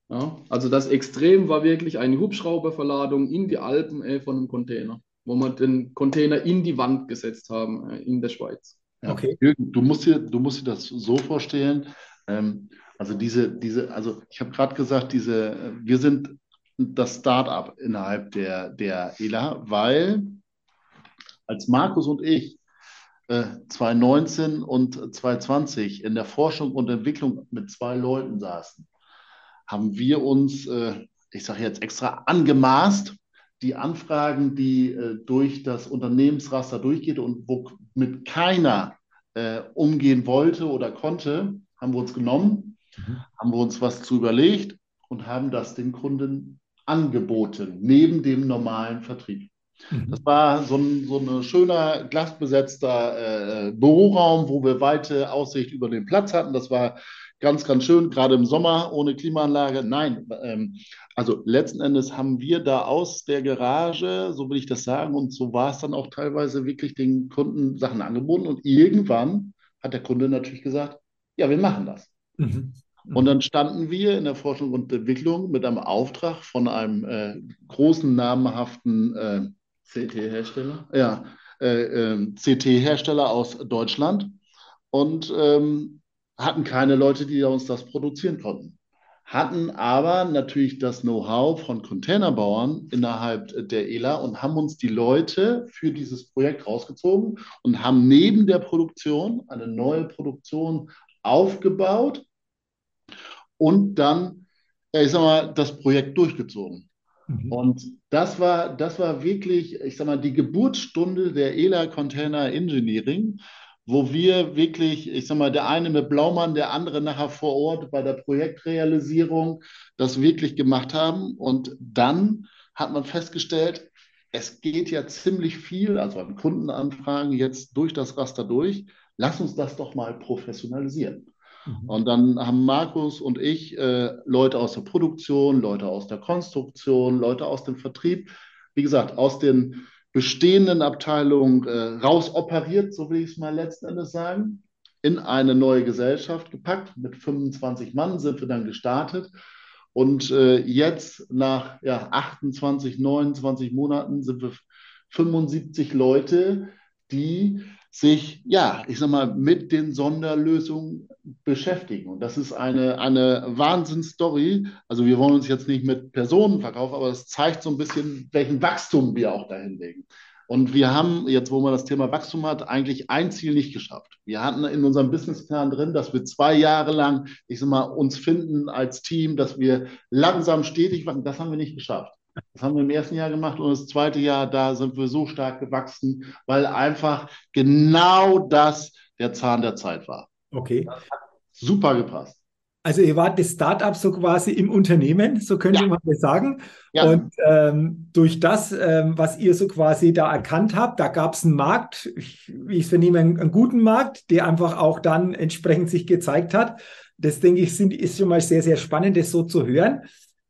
Ja, 0.09 0.37
also 0.49 0.69
das 0.69 0.87
Extrem 0.87 1.47
war 1.47 1.63
wirklich 1.63 1.97
eine 1.97 2.19
Hubschrauberverladung 2.19 3.29
in 3.29 3.47
die 3.47 3.57
Alpen 3.57 4.03
äh, 4.03 4.19
von 4.21 4.37
einem 4.37 4.47
Container. 4.47 5.01
wo 5.25 5.35
wir 5.35 5.49
den 5.51 5.93
Container 5.93 6.41
in 6.41 6.63
die 6.63 6.77
Wand 6.77 7.07
gesetzt 7.07 7.49
haben 7.49 7.89
äh, 7.89 7.99
in 7.99 8.21
der 8.21 8.29
Schweiz. 8.29 8.77
Ja. 9.01 9.11
Okay. 9.11 9.37
Du 9.39 9.81
musst 9.81 10.05
dir, 10.05 10.19
du 10.19 10.39
musst 10.39 10.61
dir 10.61 10.65
das 10.65 10.85
so 10.85 11.17
vorstellen. 11.17 11.87
Ähm, 12.27 12.69
also 12.97 13.13
diese, 13.13 13.51
diese, 13.51 13.91
also 13.93 14.21
ich 14.29 14.39
habe 14.39 14.51
gerade 14.51 14.75
gesagt, 14.75 15.13
diese, 15.13 15.73
wir 15.81 15.97
sind 15.97 16.37
das 16.77 17.17
Startup 17.17 17.77
innerhalb 17.79 18.31
der, 18.31 18.69
der 18.69 19.13
ELA, 19.19 19.63
weil 19.69 20.23
als 21.47 21.67
Markus 21.67 22.07
und 22.07 22.21
ich 22.23 22.59
äh, 23.27 23.43
2019 23.69 24.63
und 24.63 25.15
2020 25.15 26.03
in 26.03 26.15
der 26.15 26.25
Forschung 26.25 26.71
und 26.71 26.89
Entwicklung 26.89 27.47
mit 27.51 27.69
zwei 27.71 27.95
Leuten 27.95 28.39
saßen, 28.39 28.87
haben 29.67 29.97
wir 29.97 30.21
uns, 30.21 30.67
äh, 30.67 31.05
ich 31.31 31.45
sage 31.45 31.63
jetzt 31.63 31.81
extra, 31.81 32.23
angemaßt, 32.25 33.15
die 33.61 33.75
Anfragen, 33.75 34.55
die 34.55 34.91
äh, 34.91 35.23
durch 35.25 35.63
das 35.63 35.87
Unternehmensraster 35.87 36.79
durchgeht 36.79 37.19
und 37.19 37.47
womit 37.47 38.25
keiner 38.25 38.97
äh, 39.33 39.61
umgehen 39.73 40.27
wollte 40.27 40.69
oder 40.69 40.91
konnte, 40.91 41.55
haben 41.77 41.93
wir 41.93 41.99
uns 41.99 42.13
genommen, 42.13 42.77
mhm. 42.97 43.17
haben 43.39 43.51
wir 43.51 43.57
uns 43.57 43.81
was 43.81 44.03
zu 44.03 44.17
überlegt 44.17 44.77
und 45.09 45.25
haben 45.25 45.49
das 45.49 45.75
den 45.75 45.91
Kunden 45.91 46.59
angeboten, 46.85 47.77
neben 47.81 48.21
dem 48.21 48.47
normalen 48.47 49.01
Vertrieb. 49.01 49.49
Mhm. 49.89 50.11
Das 50.11 50.25
war 50.25 50.63
so 50.63 50.75
ein, 50.75 51.07
so 51.07 51.17
ein 51.19 51.43
schöner, 51.43 52.03
glasbesetzter 52.05 53.67
äh, 53.67 53.71
Büroraum, 53.71 54.49
wo 54.49 54.63
wir 54.63 54.81
weite 54.81 55.31
Aussicht 55.31 55.71
über 55.71 55.89
den 55.89 56.05
Platz 56.05 56.33
hatten. 56.33 56.53
Das 56.53 56.69
war 56.69 56.99
ganz, 57.43 57.65
ganz 57.65 57.83
schön, 57.83 58.09
gerade 58.09 58.35
im 58.35 58.45
Sommer 58.45 58.93
ohne 58.93 59.17
Klimaanlage. 59.17 59.83
Nein, 59.83 60.25
ähm, 60.41 60.77
also 61.13 61.43
letzten 61.45 61.81
Endes 61.81 62.15
haben 62.15 62.39
wir 62.39 62.61
da 62.61 62.83
aus 62.83 63.25
der 63.25 63.41
Garage, 63.41 64.31
so 64.33 64.49
will 64.49 64.57
ich 64.57 64.65
das 64.65 64.85
sagen, 64.85 65.13
und 65.13 65.33
so 65.33 65.51
war 65.51 65.71
es 65.71 65.79
dann 65.79 65.93
auch 65.93 66.07
teilweise 66.07 66.65
wirklich 66.65 66.95
den 66.95 67.27
Kunden 67.27 67.77
Sachen 67.77 68.01
angeboten. 68.01 68.47
Und 68.47 68.65
irgendwann 68.65 69.53
hat 69.81 69.91
der 69.91 70.01
Kunde 70.01 70.29
natürlich 70.29 70.61
gesagt, 70.61 70.99
ja, 71.35 71.49
wir 71.49 71.57
machen 71.57 71.85
das. 71.85 72.07
Mhm. 72.37 72.73
Mhm. 73.03 73.15
Und 73.17 73.25
dann 73.25 73.41
standen 73.41 73.91
wir 73.91 74.17
in 74.17 74.23
der 74.23 74.35
Forschung 74.35 74.71
und 74.71 74.93
Entwicklung 74.93 75.51
mit 75.51 75.65
einem 75.65 75.79
Auftrag 75.79 76.45
von 76.45 76.69
einem 76.69 77.03
äh, 77.03 77.41
großen, 77.67 78.15
namhaften 78.15 79.17
äh, 79.17 79.41
CT-Hersteller. 79.91 80.87
Ja, 80.93 81.25
äh, 81.59 81.83
ähm, 81.83 82.35
CT-Hersteller 82.35 83.29
aus 83.29 83.57
Deutschland 83.57 84.29
und 84.91 85.33
ähm, 85.37 85.99
hatten 86.37 86.63
keine 86.63 86.95
Leute, 86.95 87.25
die 87.25 87.43
uns 87.43 87.65
das 87.65 87.85
produzieren 87.85 88.41
konnten. 88.41 88.77
Hatten 89.25 89.71
aber 89.71 90.25
natürlich 90.25 90.79
das 90.79 91.01
Know-how 91.01 91.61
von 91.61 91.81
Containerbauern 91.81 92.89
innerhalb 92.91 93.69
der 93.69 93.89
ELA 93.89 94.15
und 94.15 94.41
haben 94.41 94.57
uns 94.57 94.77
die 94.77 94.89
Leute 94.89 95.65
für 95.71 95.91
dieses 95.91 96.29
Projekt 96.29 96.67
rausgezogen 96.67 97.39
und 97.63 97.83
haben 97.83 98.07
neben 98.07 98.45
der 98.47 98.59
Produktion 98.59 99.43
eine 99.47 99.67
neue 99.67 100.05
Produktion 100.05 100.91
aufgebaut 101.23 102.25
und 103.57 103.95
dann, 103.95 104.45
ich 104.91 105.11
sag 105.11 105.21
mal, 105.21 105.53
das 105.53 105.79
Projekt 105.79 106.17
durchgezogen. 106.17 106.89
Mhm. 107.27 107.51
Und 107.51 107.83
das 108.09 108.39
war, 108.39 108.75
das 108.75 108.99
war 108.99 109.23
wirklich, 109.23 109.75
ich 109.81 109.95
sag 109.95 110.07
mal, 110.07 110.19
die 110.19 110.33
Geburtsstunde 110.33 111.31
der 111.31 111.55
ELA 111.55 111.87
Container 111.87 112.51
Engineering, 112.51 113.39
wo 113.85 114.13
wir 114.13 114.55
wirklich, 114.55 115.11
ich 115.11 115.27
sag 115.27 115.37
mal, 115.37 115.51
der 115.51 115.67
eine 115.67 115.89
mit 115.89 116.09
Blaumann, 116.09 116.55
der 116.55 116.71
andere 116.71 117.01
nachher 117.01 117.29
vor 117.29 117.55
Ort 117.55 117.91
bei 117.91 118.01
der 118.01 118.13
Projektrealisierung 118.13 119.63
das 119.97 120.21
wirklich 120.21 120.55
gemacht 120.55 120.93
haben. 120.93 121.35
Und 121.37 121.75
dann 121.79 122.47
hat 122.75 122.93
man 122.93 123.03
festgestellt, 123.03 123.89
es 124.31 124.61
geht 124.61 124.89
ja 124.89 125.05
ziemlich 125.05 125.57
viel, 125.57 125.97
also 125.99 126.19
an 126.19 126.35
Kundenanfragen 126.35 127.33
jetzt 127.33 127.77
durch 127.77 127.93
das 127.93 128.17
Raster 128.17 128.45
durch. 128.45 128.85
Lass 129.17 129.41
uns 129.41 129.55
das 129.55 129.75
doch 129.75 129.95
mal 129.95 130.17
professionalisieren. 130.17 131.27
Mhm. 131.65 131.89
Und 131.89 132.05
dann 132.05 132.39
haben 132.39 132.65
Markus 132.65 133.21
und 133.21 133.37
ich 133.37 133.77
äh, 133.77 134.11
Leute 134.25 134.59
aus 134.59 134.73
der 134.73 134.81
Produktion, 134.81 135.61
Leute 135.61 135.87
aus 135.87 136.07
der 136.07 136.17
Konstruktion, 136.17 137.19
Leute 137.19 137.45
aus 137.45 137.63
dem 137.63 137.75
Vertrieb, 137.75 138.31
wie 138.75 138.81
gesagt, 138.81 139.17
aus 139.17 139.39
den 139.39 139.85
bestehenden 140.13 140.81
Abteilungen 140.81 141.67
äh, 141.67 142.05
rausoperiert, 142.05 142.93
so 142.93 143.09
will 143.09 143.23
ich 143.23 143.31
es 143.31 143.37
mal 143.37 143.53
letzten 143.53 143.87
Endes 143.87 144.11
sagen, 144.11 144.63
in 145.01 145.19
eine 145.19 145.55
neue 145.55 145.83
Gesellschaft 145.83 146.51
gepackt. 146.51 146.95
Mit 146.95 147.17
25 147.17 147.93
Mann 147.93 148.19
sind 148.19 148.39
wir 148.39 148.47
dann 148.47 148.65
gestartet. 148.65 149.29
Und 149.91 150.31
äh, 150.31 150.57
jetzt 150.57 151.31
nach 151.31 151.81
ja, 151.81 152.07
28, 152.11 152.99
29 152.99 153.73
Monaten 153.73 154.23
sind 154.23 154.41
wir 154.41 154.53
75 155.09 155.93
Leute, 155.93 156.69
die 157.11 157.61
sich, 157.95 158.41
ja, 158.43 158.81
ich 158.87 158.97
sag 158.97 159.11
mal, 159.11 159.35
mit 159.35 159.71
den 159.71 159.93
Sonderlösungen 159.93 161.07
beschäftigen. 161.43 162.09
Und 162.09 162.21
das 162.21 162.39
ist 162.39 162.51
eine, 162.51 162.99
eine 162.99 163.43
Wahnsinnsstory. 163.45 164.65
Also 164.87 165.05
wir 165.05 165.19
wollen 165.19 165.35
uns 165.35 165.47
jetzt 165.47 165.67
nicht 165.67 165.85
mit 165.85 166.11
Personen 166.11 166.59
verkaufen, 166.59 166.95
aber 166.95 167.09
es 167.09 167.27
zeigt 167.27 167.61
so 167.61 167.69
ein 167.69 167.77
bisschen, 167.77 168.29
welchen 168.31 168.63
Wachstum 168.63 169.15
wir 169.15 169.31
auch 169.31 169.47
dahin 169.47 169.77
legen. 169.77 170.07
Und 170.47 170.73
wir 170.73 170.91
haben 170.91 171.27
jetzt, 171.27 171.51
wo 171.51 171.61
man 171.61 171.71
das 171.71 171.85
Thema 171.85 172.11
Wachstum 172.11 172.47
hat, 172.47 172.67
eigentlich 172.67 173.11
ein 173.11 173.31
Ziel 173.31 173.53
nicht 173.53 173.73
geschafft. 173.73 174.17
Wir 174.25 174.43
hatten 174.43 174.63
in 174.63 174.83
unserem 174.83 175.11
Businessplan 175.11 175.69
drin, 175.69 175.93
dass 175.93 176.13
wir 176.13 176.25
zwei 176.25 176.55
Jahre 176.55 176.93
lang, 176.93 177.27
ich 177.47 177.59
sag 177.59 177.69
mal, 177.69 177.83
uns 177.83 178.17
finden 178.17 178.69
als 178.69 179.03
Team, 179.03 179.37
dass 179.37 179.59
wir 179.59 179.85
langsam 180.09 180.63
stetig 180.63 181.05
wachsen. 181.05 181.23
Das 181.23 181.39
haben 181.39 181.51
wir 181.51 181.57
nicht 181.57 181.75
geschafft. 181.75 182.11
Das 182.53 182.63
haben 182.63 182.75
wir 182.75 182.81
im 182.81 182.89
ersten 182.89 183.15
Jahr 183.15 183.29
gemacht 183.29 183.59
und 183.59 183.69
das 183.69 183.87
zweite 183.87 184.19
Jahr, 184.19 184.49
da 184.49 184.75
sind 184.75 184.97
wir 184.97 185.07
so 185.07 185.27
stark 185.27 185.59
gewachsen, 185.59 186.33
weil 186.47 186.65
einfach 186.65 187.29
genau 187.51 188.39
das 188.39 188.91
der 189.19 189.33
Zahn 189.33 189.61
der 189.61 189.75
Zeit 189.75 190.07
war. 190.07 190.29
Okay. 190.51 190.87
super 191.51 191.95
gepasst. 191.95 192.43
Also 192.85 193.01
ihr 193.01 193.15
wart 193.15 193.39
das 193.39 193.51
Startup 193.51 193.95
so 193.95 194.11
quasi 194.11 194.51
im 194.51 194.69
Unternehmen, 194.69 195.39
so 195.39 195.57
könnte 195.57 195.83
ja. 195.83 195.87
man 195.87 195.99
das 196.03 196.19
sagen. 196.19 196.59
Ja. 196.91 197.05
Und 197.05 197.33
ähm, 197.45 198.09
durch 198.11 198.41
das, 198.41 198.73
ähm, 198.73 199.17
was 199.17 199.37
ihr 199.39 199.53
so 199.53 199.69
quasi 199.69 200.11
da 200.11 200.29
erkannt 200.29 200.75
habt, 200.75 200.99
da 200.99 201.07
gab 201.07 201.33
es 201.33 201.45
einen 201.45 201.55
Markt, 201.55 202.11
wie 202.47 202.75
ich 202.75 202.83
es 202.83 202.89
vernehme, 202.89 203.19
einen, 203.19 203.39
einen, 203.39 203.51
guten 203.51 203.79
Markt, 203.79 204.29
der 204.31 204.45
einfach 204.45 204.77
auch 204.77 204.99
dann 204.99 205.33
entsprechend 205.33 205.89
sich 205.89 206.05
gezeigt 206.05 206.53
hat. 206.53 206.81
Das 207.17 207.39
denke 207.39 207.61
ich, 207.61 207.77
sind, 207.77 207.93
ist 207.93 208.17
schon 208.17 208.27
mal 208.27 208.41
sehr, 208.41 208.61
sehr 208.61 208.75
spannend, 208.75 209.15
das 209.15 209.31
so 209.31 209.43
zu 209.43 209.65
hören. 209.65 210.01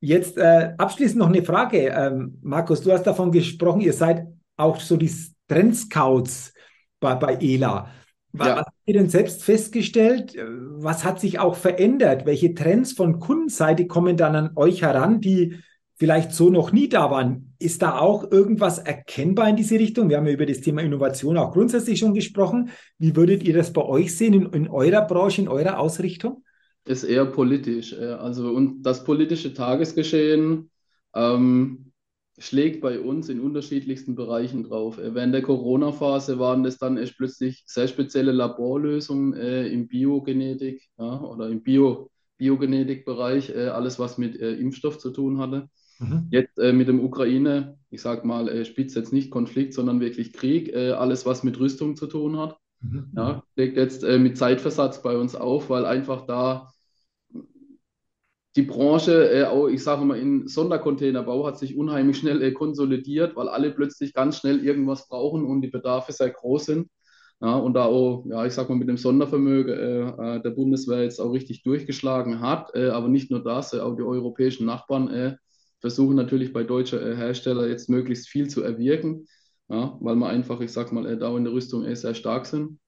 Jetzt 0.05 0.37
äh, 0.37 0.73
abschließend 0.77 1.17
noch 1.17 1.29
eine 1.29 1.43
Frage. 1.43 1.87
Ähm, 1.87 2.37
Markus, 2.41 2.81
du 2.81 2.91
hast 2.91 3.03
davon 3.03 3.31
gesprochen, 3.31 3.79
ihr 3.79 3.93
seid 3.93 4.27
auch 4.57 4.81
so 4.81 4.97
die 4.97 5.09
Trendscouts 5.47 6.53
bei, 6.99 7.15
bei 7.15 7.35
ELA. 7.39 7.89
Was, 8.33 8.47
ja. 8.47 8.55
habt 8.57 8.71
ihr 8.85 8.95
denn 8.95 9.07
selbst 9.07 9.45
festgestellt? 9.45 10.35
Was 10.75 11.05
hat 11.05 11.21
sich 11.21 11.39
auch 11.39 11.55
verändert? 11.55 12.25
Welche 12.25 12.53
Trends 12.53 12.91
von 12.91 13.21
Kundenseite 13.21 13.87
kommen 13.87 14.17
dann 14.17 14.35
an 14.35 14.51
euch 14.57 14.81
heran, 14.81 15.21
die 15.21 15.59
vielleicht 15.95 16.33
so 16.33 16.49
noch 16.49 16.73
nie 16.73 16.89
da 16.89 17.09
waren? 17.09 17.55
Ist 17.57 17.81
da 17.81 17.97
auch 17.97 18.29
irgendwas 18.29 18.79
erkennbar 18.79 19.47
in 19.47 19.55
diese 19.55 19.79
Richtung? 19.79 20.09
Wir 20.09 20.17
haben 20.17 20.27
ja 20.27 20.33
über 20.33 20.45
das 20.45 20.59
Thema 20.59 20.81
Innovation 20.81 21.37
auch 21.37 21.53
grundsätzlich 21.53 21.99
schon 21.99 22.13
gesprochen. 22.13 22.71
Wie 22.97 23.15
würdet 23.15 23.41
ihr 23.43 23.53
das 23.53 23.71
bei 23.71 23.85
euch 23.85 24.17
sehen 24.17 24.33
in, 24.33 24.51
in 24.51 24.67
eurer 24.67 25.07
Branche, 25.07 25.43
in 25.43 25.47
eurer 25.47 25.79
Ausrichtung? 25.79 26.43
Ist 26.85 27.03
eher 27.03 27.25
politisch. 27.25 27.93
Also 27.93 28.49
und 28.49 28.83
das 28.83 29.03
politische 29.03 29.53
Tagesgeschehen 29.53 30.69
ähm, 31.15 31.93
schlägt 32.37 32.81
bei 32.81 32.99
uns 32.99 33.29
in 33.29 33.39
unterschiedlichsten 33.39 34.15
Bereichen 34.15 34.63
drauf. 34.63 34.97
Während 34.97 35.33
der 35.33 35.43
Corona-Phase 35.43 36.39
waren 36.39 36.63
das 36.63 36.77
dann 36.77 36.97
echt 36.97 37.17
plötzlich 37.17 37.63
sehr 37.67 37.87
spezielle 37.87 38.31
Laborlösungen 38.31 39.33
äh, 39.33 39.67
im 39.67 39.87
Biogenetik 39.87 40.81
ja, 40.97 41.21
oder 41.21 41.49
im 41.49 41.61
Bio, 41.61 42.09
Biogenetikbereich, 42.37 43.51
äh, 43.51 43.67
alles 43.67 43.99
was 43.99 44.17
mit 44.17 44.39
äh, 44.39 44.53
Impfstoff 44.53 44.97
zu 44.97 45.11
tun 45.11 45.37
hatte. 45.37 45.69
Mhm. 45.99 46.27
Jetzt 46.31 46.57
äh, 46.57 46.73
mit 46.73 46.87
dem 46.87 47.03
Ukraine, 47.03 47.77
ich 47.91 48.01
sag 48.01 48.25
mal, 48.25 48.49
äh, 48.49 48.65
spitzt 48.65 48.95
jetzt 48.95 49.13
nicht 49.13 49.29
Konflikt, 49.29 49.75
sondern 49.75 49.99
wirklich 49.99 50.33
Krieg, 50.33 50.73
äh, 50.73 50.91
alles 50.91 51.27
was 51.27 51.43
mit 51.43 51.59
Rüstung 51.59 51.95
zu 51.95 52.07
tun 52.07 52.39
hat. 52.39 52.57
Mhm. 52.81 53.11
Ja, 53.15 53.43
legt 53.55 53.77
jetzt 53.77 54.03
mit 54.03 54.37
Zeitversatz 54.37 55.01
bei 55.01 55.15
uns 55.15 55.35
auf, 55.35 55.69
weil 55.69 55.85
einfach 55.85 56.25
da 56.25 56.72
die 58.55 58.61
Branche, 58.63 59.31
äh, 59.31 59.45
auch, 59.45 59.67
ich 59.67 59.83
sage 59.83 60.05
mal, 60.05 60.17
in 60.17 60.47
Sondercontainerbau 60.47 61.45
hat 61.45 61.57
sich 61.57 61.75
unheimlich 61.75 62.17
schnell 62.17 62.41
äh, 62.43 62.51
konsolidiert, 62.51 63.35
weil 63.35 63.49
alle 63.49 63.71
plötzlich 63.71 64.13
ganz 64.13 64.37
schnell 64.37 64.63
irgendwas 64.63 65.07
brauchen 65.07 65.45
und 65.45 65.61
die 65.61 65.69
Bedarfe 65.69 66.11
sehr 66.11 66.29
groß 66.29 66.65
sind. 66.65 66.89
Ja, 67.41 67.55
und 67.55 67.73
da 67.73 67.85
auch, 67.85 68.25
ja, 68.27 68.45
ich 68.45 68.53
sag 68.53 68.69
mal, 68.69 68.75
mit 68.75 68.87
dem 68.87 68.97
Sondervermögen 68.97 69.73
äh, 69.73 70.35
äh 70.37 70.41
der 70.41 70.51
Bundeswehr 70.51 71.03
jetzt 71.03 71.19
auch 71.19 71.31
richtig 71.31 71.63
durchgeschlagen 71.63 72.41
hat. 72.41 72.73
Äh, 72.75 72.89
aber 72.89 73.07
nicht 73.09 73.31
nur 73.31 73.43
das, 73.43 73.73
äh, 73.73 73.79
auch 73.79 73.95
die 73.95 74.03
europäischen 74.03 74.65
Nachbarn 74.65 75.37
versuchen 75.81 76.15
natürlich 76.15 76.53
bei 76.53 76.63
deutschen 76.63 76.99
Herstellern 77.17 77.69
jetzt 77.69 77.89
möglichst 77.89 78.29
viel 78.29 78.47
zu 78.49 78.63
erwirken, 78.63 79.27
ja, 79.67 79.97
weil 79.99 80.15
man 80.15 80.29
einfach, 80.29 80.61
ich 80.61 80.71
sag 80.71 80.93
mal, 80.93 81.17
da 81.17 81.35
in 81.35 81.43
der 81.43 81.53
Rüstung 81.53 81.83
sehr 81.95 82.13
stark 82.15 82.45
sind 82.45 82.79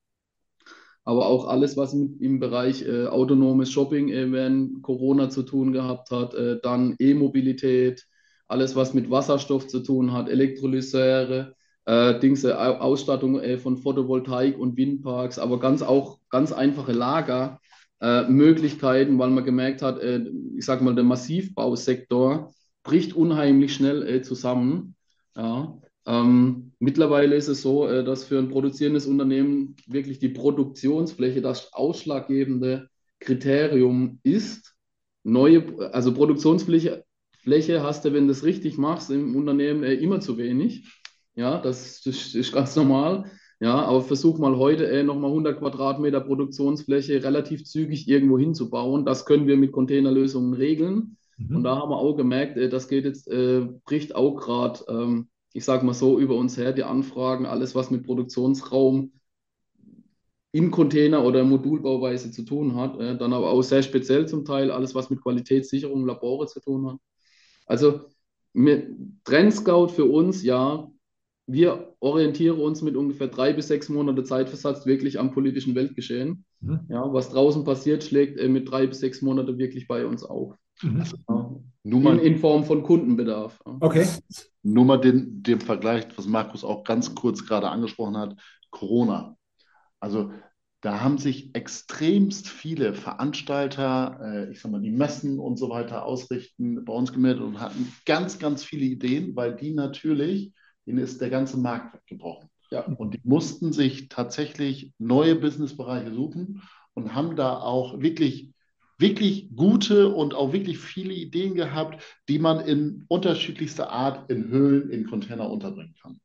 aber 1.05 1.27
auch 1.27 1.47
alles, 1.47 1.77
was 1.77 1.93
im 1.93 2.39
Bereich 2.39 2.85
äh, 2.85 3.05
autonomes 3.07 3.71
Shopping 3.71 4.09
äh, 4.09 4.29
während 4.31 4.81
Corona 4.81 5.29
zu 5.29 5.43
tun 5.43 5.71
gehabt 5.71 6.11
hat, 6.11 6.33
äh, 6.33 6.59
dann 6.61 6.95
E-Mobilität, 6.99 8.05
alles, 8.47 8.75
was 8.75 8.93
mit 8.93 9.09
Wasserstoff 9.09 9.67
zu 9.67 9.79
tun 9.81 10.11
hat, 10.13 10.29
Elektrolyseure, 10.29 11.55
äh, 11.85 12.19
Dings, 12.19 12.45
Ausstattung 12.45 13.39
äh, 13.39 13.57
von 13.57 13.77
Photovoltaik 13.77 14.57
und 14.57 14.77
Windparks, 14.77 15.39
aber 15.39 15.59
ganz 15.59 15.81
auch 15.83 16.19
ganz 16.29 16.51
einfache 16.51 16.91
Lagermöglichkeiten, 16.91 19.15
äh, 19.15 19.19
weil 19.19 19.29
man 19.29 19.45
gemerkt 19.45 19.81
hat, 19.83 19.99
äh, 19.99 20.25
ich 20.57 20.65
sag 20.65 20.81
mal, 20.81 20.95
der 20.95 21.03
Massivbausektor 21.03 22.51
bricht 22.83 23.13
unheimlich 23.13 23.75
schnell 23.75 24.07
äh, 24.07 24.21
zusammen. 24.23 24.95
Ja. 25.35 25.77
Ähm, 26.07 26.71
mittlerweile 26.79 27.35
ist 27.35 27.47
es 27.47 27.61
so, 27.61 27.87
äh, 27.87 28.03
dass 28.03 28.25
für 28.25 28.37
ein 28.37 28.49
produzierendes 28.49 29.07
Unternehmen 29.07 29.75
wirklich 29.87 30.19
die 30.19 30.29
Produktionsfläche 30.29 31.41
das 31.41 31.73
ausschlaggebende 31.73 32.89
Kriterium 33.19 34.19
ist. 34.23 34.75
Neue, 35.23 35.91
also 35.91 36.13
Produktionsfläche 36.13 37.05
Fläche 37.45 37.83
hast 37.83 38.03
du, 38.03 38.11
wenn 38.11 38.25
du 38.25 38.31
es 38.31 38.43
richtig 38.43 38.79
machst, 38.79 39.11
im 39.11 39.35
Unternehmen 39.35 39.83
äh, 39.83 39.93
immer 39.93 40.19
zu 40.19 40.39
wenig. 40.39 40.91
Ja, 41.35 41.59
das, 41.61 42.01
das, 42.01 42.33
ist 42.33 42.51
ganz 42.51 42.75
normal. 42.75 43.25
Ja, 43.59 43.83
aber 43.85 44.01
versuch 44.01 44.39
mal 44.39 44.57
heute 44.57 44.87
äh, 44.87 45.03
nochmal 45.03 45.29
100 45.29 45.59
Quadratmeter 45.59 46.21
Produktionsfläche 46.21 47.23
relativ 47.23 47.63
zügig 47.65 48.07
irgendwo 48.07 48.39
hinzubauen. 48.39 49.05
Das 49.05 49.27
können 49.27 49.45
wir 49.45 49.57
mit 49.57 49.73
Containerlösungen 49.73 50.55
regeln. 50.55 51.17
Mhm. 51.37 51.57
Und 51.57 51.63
da 51.63 51.77
haben 51.77 51.91
wir 51.91 51.97
auch 51.97 52.15
gemerkt, 52.15 52.57
äh, 52.57 52.67
das 52.67 52.87
geht 52.87 53.05
jetzt, 53.05 53.27
äh, 53.27 53.67
bricht 53.85 54.15
auch 54.15 54.37
gerade, 54.37 54.79
ähm, 54.89 55.27
ich 55.55 55.63
sage 55.63 55.85
mal 55.85 55.93
so, 55.93 56.19
über 56.19 56.35
uns 56.35 56.57
her, 56.57 56.73
die 56.73 56.83
Anfragen, 56.83 57.45
alles, 57.45 57.75
was 57.75 57.89
mit 57.89 58.03
Produktionsraum 58.03 59.13
im 60.51 60.69
Container 60.69 61.23
oder 61.23 61.45
Modulbauweise 61.45 62.29
zu 62.29 62.43
tun 62.43 62.75
hat. 62.75 62.99
Äh, 62.99 63.17
dann 63.17 63.31
aber 63.31 63.51
auch 63.51 63.61
sehr 63.61 63.81
speziell 63.81 64.27
zum 64.27 64.43
Teil 64.43 64.69
alles, 64.69 64.95
was 64.95 65.09
mit 65.09 65.21
Qualitätssicherung, 65.21 66.05
Labore 66.05 66.47
zu 66.47 66.59
tun 66.59 66.91
hat. 66.91 66.97
Also 67.65 68.01
mit 68.51 68.89
Trendscout 69.23 69.87
für 69.87 70.03
uns, 70.05 70.43
ja, 70.43 70.91
wir 71.47 71.95
orientieren 72.01 72.59
uns 72.59 72.81
mit 72.81 72.97
ungefähr 72.97 73.27
drei 73.29 73.53
bis 73.53 73.69
sechs 73.69 73.87
Monate 73.87 74.25
Zeitversatz 74.25 74.85
wirklich 74.85 75.19
am 75.19 75.31
politischen 75.31 75.73
Weltgeschehen. 75.73 76.43
Mhm. 76.59 76.81
Ja, 76.89 77.13
was 77.13 77.29
draußen 77.29 77.63
passiert, 77.63 78.03
schlägt 78.03 78.37
äh, 78.39 78.49
mit 78.49 78.69
drei 78.69 78.87
bis 78.87 78.99
sechs 78.99 79.21
Monaten 79.21 79.57
wirklich 79.57 79.87
bei 79.87 80.05
uns 80.05 80.25
auf. 80.25 80.53
Mhm. 80.81 81.03
Ja. 81.29 81.55
In, 81.83 82.19
in, 82.19 82.37
Form 82.39 82.63
von 82.63 82.81
Kundenbedarf. 82.81 83.61
Okay. 83.63 84.07
Nur 84.63 84.85
mal 84.85 84.97
den, 84.97 85.43
den 85.43 85.61
Vergleich, 85.61 86.07
was 86.15 86.25
Markus 86.25 86.63
auch 86.63 86.83
ganz 86.83 87.13
kurz 87.13 87.45
gerade 87.45 87.69
angesprochen 87.69 88.17
hat, 88.17 88.35
Corona. 88.71 89.37
Also 89.99 90.31
da 90.81 91.01
haben 91.01 91.17
sich 91.17 91.55
extremst 91.55 92.47
viele 92.47 92.93
Veranstalter, 92.93 94.19
äh, 94.21 94.51
ich 94.51 94.61
sag 94.61 94.71
mal, 94.71 94.81
die 94.81 94.91
Messen 94.91 95.39
und 95.39 95.57
so 95.57 95.69
weiter 95.69 96.05
ausrichten, 96.05 96.83
bei 96.85 96.93
uns 96.93 97.13
gemeldet 97.13 97.43
und 97.43 97.59
hatten 97.59 97.91
ganz, 98.05 98.39
ganz 98.39 98.63
viele 98.63 98.85
Ideen, 98.85 99.35
weil 99.35 99.55
die 99.55 99.73
natürlich 99.73 100.53
ihnen 100.85 100.99
ist 100.99 101.21
der 101.21 101.29
ganze 101.29 101.57
Markt 101.57 101.95
weggebrochen. 101.95 102.49
Ja. 102.71 102.85
Und 102.85 103.13
die 103.13 103.21
mussten 103.23 103.73
sich 103.73 104.09
tatsächlich 104.09 104.93
neue 104.97 105.35
Businessbereiche 105.35 106.13
suchen 106.13 106.61
und 106.93 107.13
haben 107.13 107.35
da 107.35 107.59
auch 107.59 107.99
wirklich, 107.99 108.53
wirklich 108.97 109.49
gute 109.55 110.09
und 110.09 110.33
auch 110.33 110.53
wirklich 110.53 110.79
viele 110.79 111.13
Ideen 111.13 111.55
gehabt, 111.55 112.03
die 112.29 112.39
man 112.39 112.59
in 112.61 113.05
unterschiedlichster 113.07 113.89
Art 113.89 114.29
in 114.31 114.47
Höhlen, 114.49 114.89
in 114.89 115.07
Container 115.07 115.49
unterbringen 115.49 115.95
kann. 116.01 116.19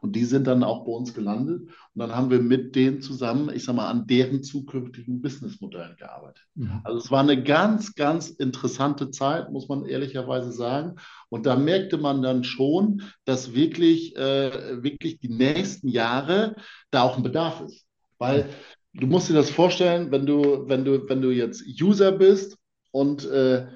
Und 0.00 0.16
die 0.16 0.24
sind 0.24 0.46
dann 0.46 0.62
auch 0.62 0.84
bei 0.84 0.92
uns 0.92 1.14
gelandet. 1.14 1.62
Und 1.62 1.98
dann 1.98 2.14
haben 2.14 2.30
wir 2.30 2.40
mit 2.40 2.74
denen 2.76 3.00
zusammen, 3.00 3.50
ich 3.54 3.64
sag 3.64 3.74
mal, 3.76 3.88
an 3.88 4.06
deren 4.06 4.42
zukünftigen 4.42 5.20
Businessmodellen 5.20 5.96
gearbeitet. 5.96 6.44
Mhm. 6.54 6.80
Also 6.84 6.98
es 6.98 7.10
war 7.10 7.20
eine 7.20 7.42
ganz, 7.42 7.94
ganz 7.94 8.30
interessante 8.30 9.10
Zeit, 9.10 9.50
muss 9.50 9.68
man 9.68 9.86
ehrlicherweise 9.86 10.52
sagen. 10.52 10.96
Und 11.28 11.46
da 11.46 11.56
merkte 11.56 11.98
man 11.98 12.22
dann 12.22 12.44
schon, 12.44 13.02
dass 13.24 13.54
wirklich, 13.54 14.16
äh, 14.16 14.82
wirklich 14.82 15.18
die 15.18 15.28
nächsten 15.28 15.88
Jahre 15.88 16.56
da 16.90 17.02
auch 17.02 17.16
ein 17.16 17.22
Bedarf 17.22 17.60
ist. 17.62 17.86
Weil 18.18 18.50
du 18.94 19.06
musst 19.06 19.28
dir 19.28 19.34
das 19.34 19.50
vorstellen, 19.50 20.10
wenn 20.10 20.26
du, 20.26 20.68
wenn 20.68 20.84
du, 20.84 21.08
wenn 21.08 21.22
du 21.22 21.30
jetzt 21.30 21.64
User 21.80 22.12
bist 22.12 22.58
und 22.90 23.24
äh, 23.26 23.66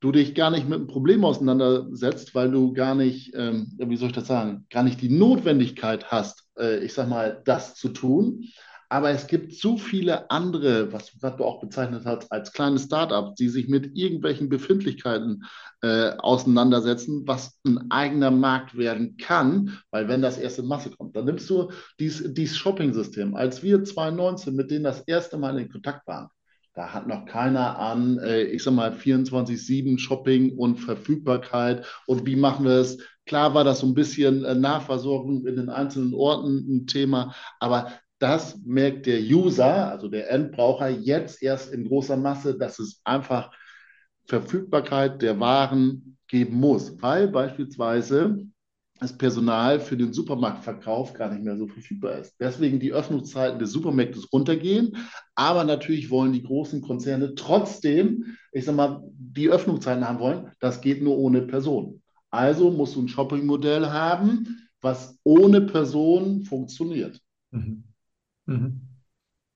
du 0.00 0.12
dich 0.12 0.34
gar 0.34 0.50
nicht 0.50 0.68
mit 0.68 0.78
einem 0.78 0.88
Problem 0.88 1.24
auseinandersetzt, 1.24 2.34
weil 2.34 2.50
du 2.50 2.72
gar 2.72 2.94
nicht, 2.94 3.34
ähm, 3.34 3.72
wie 3.78 3.96
soll 3.96 4.08
ich 4.08 4.14
das 4.14 4.26
sagen, 4.26 4.66
gar 4.70 4.82
nicht 4.82 5.00
die 5.00 5.08
Notwendigkeit 5.08 6.10
hast, 6.10 6.44
äh, 6.58 6.78
ich 6.84 6.92
sag 6.92 7.08
mal, 7.08 7.40
das 7.44 7.76
zu 7.76 7.88
tun. 7.90 8.44
Aber 8.92 9.08
es 9.08 9.26
gibt 9.26 9.54
so 9.54 9.78
viele 9.78 10.30
andere, 10.30 10.92
was, 10.92 11.12
was 11.22 11.36
du 11.36 11.44
auch 11.46 11.60
bezeichnet 11.60 12.02
hast, 12.04 12.30
als 12.30 12.52
kleine 12.52 12.78
Startups, 12.78 13.36
die 13.36 13.48
sich 13.48 13.66
mit 13.66 13.96
irgendwelchen 13.96 14.50
Befindlichkeiten 14.50 15.44
äh, 15.80 16.10
auseinandersetzen, 16.18 17.26
was 17.26 17.58
ein 17.64 17.90
eigener 17.90 18.30
Markt 18.30 18.76
werden 18.76 19.16
kann, 19.16 19.78
weil 19.90 20.08
wenn 20.08 20.20
das 20.20 20.36
erste 20.36 20.62
Masse 20.62 20.90
kommt, 20.90 21.16
dann 21.16 21.24
nimmst 21.24 21.48
du 21.48 21.70
dieses, 21.98 22.34
dieses 22.34 22.58
Shopping-System. 22.58 23.34
Als 23.34 23.62
wir 23.62 23.82
2019 23.82 24.54
mit 24.54 24.70
denen 24.70 24.84
das 24.84 25.00
erste 25.00 25.38
Mal 25.38 25.58
in 25.58 25.70
Kontakt 25.70 26.06
waren, 26.06 26.28
da 26.74 26.92
hat 26.92 27.06
noch 27.06 27.24
keiner 27.24 27.78
an, 27.78 28.18
äh, 28.18 28.42
ich 28.42 28.62
sag 28.62 28.74
mal, 28.74 28.92
24-7 28.92 29.98
Shopping 29.98 30.58
und 30.58 30.76
Verfügbarkeit 30.76 31.86
und 32.06 32.26
wie 32.26 32.36
machen 32.36 32.66
wir 32.66 32.72
es. 32.72 32.98
Klar 33.24 33.54
war 33.54 33.64
das 33.64 33.80
so 33.80 33.86
ein 33.86 33.94
bisschen 33.94 34.44
äh, 34.44 34.54
Nachversorgung 34.54 35.46
in 35.46 35.56
den 35.56 35.70
einzelnen 35.70 36.12
Orten 36.12 36.58
ein 36.68 36.86
Thema, 36.86 37.34
aber 37.58 37.90
das 38.22 38.56
merkt 38.64 39.06
der 39.06 39.20
User, 39.20 39.90
also 39.90 40.08
der 40.08 40.30
Endbraucher, 40.30 40.88
jetzt 40.88 41.42
erst 41.42 41.72
in 41.72 41.88
großer 41.88 42.16
Masse, 42.16 42.56
dass 42.56 42.78
es 42.78 43.00
einfach 43.04 43.50
Verfügbarkeit 44.26 45.20
der 45.22 45.40
Waren 45.40 46.16
geben 46.28 46.56
muss, 46.56 46.96
weil 47.02 47.28
beispielsweise 47.28 48.38
das 49.00 49.18
Personal 49.18 49.80
für 49.80 49.96
den 49.96 50.12
Supermarktverkauf 50.12 51.12
gar 51.14 51.32
nicht 51.32 51.42
mehr 51.42 51.56
so 51.56 51.66
verfügbar 51.66 52.18
ist. 52.18 52.36
Deswegen 52.38 52.78
die 52.78 52.92
Öffnungszeiten 52.92 53.58
des 53.58 53.72
Supermärktes 53.72 54.32
runtergehen, 54.32 54.96
aber 55.34 55.64
natürlich 55.64 56.08
wollen 56.08 56.32
die 56.32 56.44
großen 56.44 56.80
Konzerne 56.80 57.34
trotzdem, 57.34 58.36
ich 58.52 58.64
sag 58.64 58.76
mal, 58.76 59.02
die 59.18 59.48
Öffnungszeiten 59.48 60.08
haben 60.08 60.20
wollen. 60.20 60.52
Das 60.60 60.80
geht 60.80 61.02
nur 61.02 61.18
ohne 61.18 61.42
Person. 61.42 62.00
Also 62.30 62.70
musst 62.70 62.94
du 62.94 63.02
ein 63.02 63.08
Shopping-Modell 63.08 63.90
haben, 63.90 64.68
was 64.80 65.18
ohne 65.24 65.62
Person 65.62 66.44
funktioniert. 66.44 67.20
Mhm. 67.50 67.82
Mhm. 68.46 68.80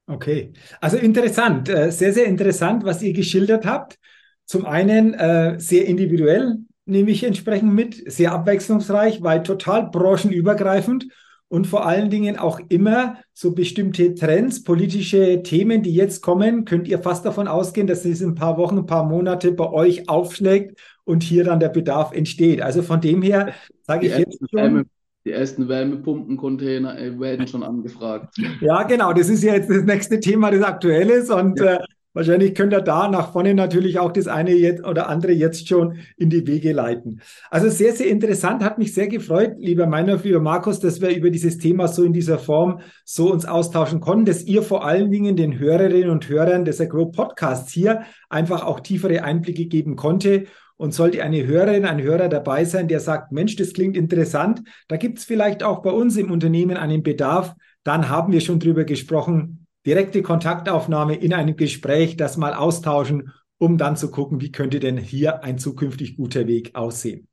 Okay, 0.09 0.53
also 0.81 0.97
interessant, 0.97 1.69
äh, 1.69 1.91
sehr, 1.91 2.13
sehr 2.13 2.27
interessant, 2.27 2.85
was 2.85 3.03
ihr 3.03 3.13
geschildert 3.13 3.67
habt. 3.67 3.99
Zum 4.45 4.65
einen 4.65 5.15
äh, 5.15 5.59
sehr 5.59 5.87
individuell, 5.87 6.59
nehme 6.85 7.11
ich 7.11 7.25
entsprechend 7.25 7.75
mit. 7.75 8.11
Sehr 8.11 8.33
abwechslungsreich, 8.33 9.23
weil 9.23 9.43
total 9.43 9.91
branchenübergreifend 9.91 11.09
und 11.49 11.67
vor 11.67 11.87
allen 11.87 12.11
Dingen 12.11 12.39
auch 12.39 12.61
immer 12.69 13.19
so 13.33 13.53
bestimmte 13.53 14.15
Trends, 14.15 14.63
politische 14.63 15.43
Themen, 15.43 15.83
die 15.83 15.95
jetzt 15.95 16.21
kommen, 16.23 16.65
könnt 16.65 16.89
ihr 16.89 16.99
fast 16.99 17.25
davon 17.25 17.47
ausgehen, 17.47 17.87
dass 17.87 18.05
es 18.05 18.21
in 18.21 18.31
ein 18.31 18.35
paar 18.35 18.59
Wochen, 18.59 18.79
ein 18.79 18.87
paar 18.87 19.05
Monate 19.05 19.53
bei 19.53 19.69
euch 19.69 20.09
aufschlägt 20.09 20.81
und 21.05 21.23
hier 21.23 21.45
dann 21.45 21.61
der 21.61 21.69
Bedarf 21.69 22.13
entsteht. 22.13 22.63
Also 22.63 22.83
von 22.83 23.01
dem 23.01 23.23
her 23.23 23.53
sage 23.83 24.07
ich 24.07 24.19
jetzt 24.19 24.39
schon. 24.51 24.87
Die 25.27 25.33
ersten 25.33 25.69
Wärmepumpencontainer 25.69 26.99
äh, 26.99 27.19
werden 27.19 27.49
schon 27.49 27.65
angefragt. 27.65 28.37
Ja, 28.61 28.85
genau. 28.85 29.13
Das 29.13 29.29
ist 29.29 29.43
ja 29.43 29.55
jetzt 29.55 29.69
das 29.69 29.83
nächste 29.83 30.21
Thema, 30.21 30.53
das 30.53 30.63
aktuell 30.63 31.11
ist. 31.11 31.31
Und 31.31 31.59
ja. 31.59 31.75
äh, 31.75 31.79
Wahrscheinlich 32.17 32.55
könnt 32.55 32.73
ihr 32.73 32.81
da 32.81 33.09
nach 33.09 33.33
vorne 33.33 33.53
natürlich 33.53 33.99
auch 33.99 34.11
das 34.11 34.27
eine 34.27 34.55
jetzt 34.55 34.83
oder 34.87 35.11
andere 35.11 35.33
jetzt 35.33 35.69
schon 35.69 35.99
in 36.17 36.31
die 36.31 36.47
Wege 36.47 36.73
leiten. 36.73 37.21
Also 37.51 37.69
sehr, 37.69 37.93
sehr 37.93 38.07
interessant, 38.07 38.65
hat 38.65 38.79
mich 38.79 38.95
sehr 38.95 39.07
gefreut, 39.07 39.57
lieber 39.59 39.87
Meinhof, 39.87 40.25
lieber 40.25 40.41
Markus, 40.41 40.81
dass 40.81 41.03
wir 41.03 41.15
über 41.15 41.29
dieses 41.29 41.59
Thema 41.59 41.89
so 41.89 42.05
in 42.05 42.15
dieser 42.15 42.39
Form 42.39 42.81
so 43.05 43.31
uns 43.31 43.45
austauschen 43.45 44.01
konnten, 44.01 44.25
dass 44.25 44.45
ihr 44.45 44.63
vor 44.63 44.87
allen 44.87 45.11
Dingen 45.11 45.37
den 45.37 45.59
Hörerinnen 45.59 46.09
und 46.09 46.27
Hörern 46.27 46.65
des 46.65 46.81
Agro 46.81 47.05
Podcasts 47.05 47.71
hier 47.71 48.05
einfach 48.31 48.65
auch 48.65 48.81
tiefere 48.81 49.23
Einblicke 49.23 49.67
geben 49.67 49.95
konnte. 49.95 50.45
Und 50.77 50.93
sollte 50.93 51.23
eine 51.23 51.47
Hörerin, 51.47 51.87
ein 51.87 52.03
Hörer 52.03 52.29
dabei 52.29 52.65
sein, 52.65 52.89
der 52.89 53.01
sagt, 53.01 53.33
Mensch, 53.33 53.57
das 53.57 53.73
klingt 53.73 53.97
interessant, 53.97 54.63
da 54.89 54.97
gibt 54.97 55.19
es 55.19 55.25
vielleicht 55.25 55.63
auch 55.63 55.81
bei 55.81 55.91
uns 55.91 56.17
im 56.17 56.31
Unternehmen 56.31 56.77
einen 56.77 57.03
Bedarf, 57.03 57.55
dann 57.83 58.09
haben 58.11 58.33
wir 58.33 58.41
schon 58.41 58.61
drüber 58.61 58.85
gesprochen, 58.85 59.67
direkte 59.87 60.21
Kontaktaufnahme 60.21 61.15
in 61.15 61.33
einem 61.33 61.57
Gespräch, 61.57 62.17
das 62.17 62.37
mal 62.37 62.53
austauschen, 62.53 63.33
um 63.59 63.79
dann 63.79 63.97
zu 63.97 64.11
gucken, 64.11 64.41
wie 64.41 64.53
könnte 64.53 64.81
denn 64.81 64.99
hier 64.99 65.45
ein 65.45 65.59
zukünftig 65.59 66.17
guter 66.17 66.47
Weg 66.47 66.75
aussehen. 66.75 67.29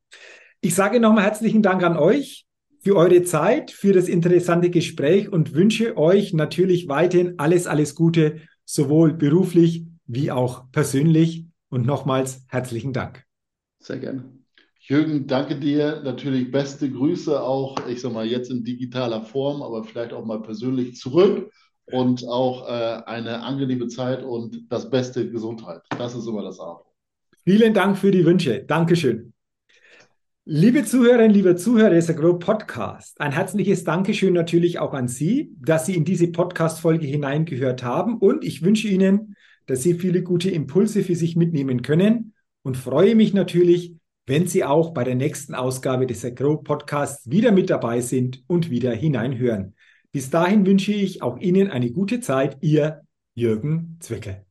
Ich 0.61 0.75
sage 0.75 0.99
nochmal 0.99 1.25
herzlichen 1.25 1.61
Dank 1.61 1.83
an 1.83 1.97
euch 1.97 2.45
für 2.83 2.95
eure 2.95 3.23
Zeit, 3.23 3.71
für 3.71 3.93
das 3.93 4.07
interessante 4.07 4.69
Gespräch 4.69 5.29
und 5.29 5.53
wünsche 5.53 5.97
euch 5.97 6.33
natürlich 6.33 6.87
weiterhin 6.87 7.35
alles, 7.37 7.65
alles 7.65 7.95
Gute, 7.95 8.41
sowohl 8.65 9.13
beruflich 9.13 9.85
wie 10.05 10.31
auch 10.31 10.71
persönlich. 10.71 11.45
Und 11.69 11.87
nochmals 11.87 12.45
herzlichen 12.49 12.93
Dank. 12.93 13.25
Sehr 13.83 13.99
gerne. 13.99 14.23
Jürgen, 14.79 15.27
danke 15.27 15.57
dir. 15.57 16.01
Natürlich 16.03 16.51
beste 16.51 16.89
Grüße 16.89 17.41
auch, 17.41 17.75
ich 17.87 17.99
sag 17.99 18.13
mal, 18.13 18.25
jetzt 18.25 18.49
in 18.49 18.63
digitaler 18.63 19.21
Form, 19.21 19.61
aber 19.61 19.83
vielleicht 19.83 20.13
auch 20.13 20.25
mal 20.25 20.41
persönlich 20.41 20.95
zurück 20.95 21.51
und 21.91 22.25
auch 22.27 22.67
äh, 22.67 23.03
eine 23.05 23.43
angenehme 23.43 23.87
Zeit 23.87 24.23
und 24.23 24.71
das 24.71 24.89
beste 24.89 25.29
Gesundheit. 25.29 25.81
Das 25.97 26.15
ist 26.15 26.27
immer 26.27 26.43
das 26.43 26.61
A. 26.61 26.79
Vielen 27.43 27.73
Dank 27.73 27.97
für 27.97 28.11
die 28.11 28.25
Wünsche. 28.25 28.63
Dankeschön. 28.63 29.33
Liebe 30.45 30.85
Zuhörerinnen, 30.85 31.31
liebe 31.31 31.57
Zuhörer 31.57 31.89
des 31.89 32.09
Agro 32.09 32.39
Podcast, 32.39 33.19
ein 33.19 33.33
herzliches 33.33 33.83
Dankeschön 33.83 34.33
natürlich 34.33 34.79
auch 34.79 34.93
an 34.93 35.09
Sie, 35.09 35.55
dass 35.59 35.85
Sie 35.85 35.95
in 35.95 36.05
diese 36.05 36.27
Podcast-Folge 36.27 37.05
hineingehört 37.05 37.83
haben 37.83 38.17
und 38.17 38.45
ich 38.45 38.61
wünsche 38.61 38.87
Ihnen, 38.87 39.35
dass 39.65 39.83
Sie 39.83 39.93
viele 39.93 40.23
gute 40.23 40.49
Impulse 40.49 41.03
für 41.03 41.15
sich 41.15 41.35
mitnehmen 41.35 41.81
können 41.81 42.33
und 42.63 42.77
freue 42.77 43.15
mich 43.15 43.33
natürlich, 43.33 43.95
wenn 44.25 44.47
Sie 44.47 44.63
auch 44.63 44.93
bei 44.93 45.03
der 45.03 45.15
nächsten 45.15 45.53
Ausgabe 45.53 46.07
des 46.07 46.23
Agro 46.23 46.57
Podcasts 46.57 47.29
wieder 47.29 47.51
mit 47.51 47.69
dabei 47.69 48.01
sind 48.01 48.43
und 48.47 48.69
wieder 48.69 48.93
hineinhören. 48.93 49.75
Bis 50.11 50.29
dahin 50.29 50.65
wünsche 50.65 50.93
ich 50.93 51.21
auch 51.21 51.37
Ihnen 51.39 51.69
eine 51.69 51.91
gute 51.91 52.21
Zeit, 52.21 52.57
Ihr 52.61 53.03
Jürgen 53.35 53.97
Zwickel. 53.99 54.45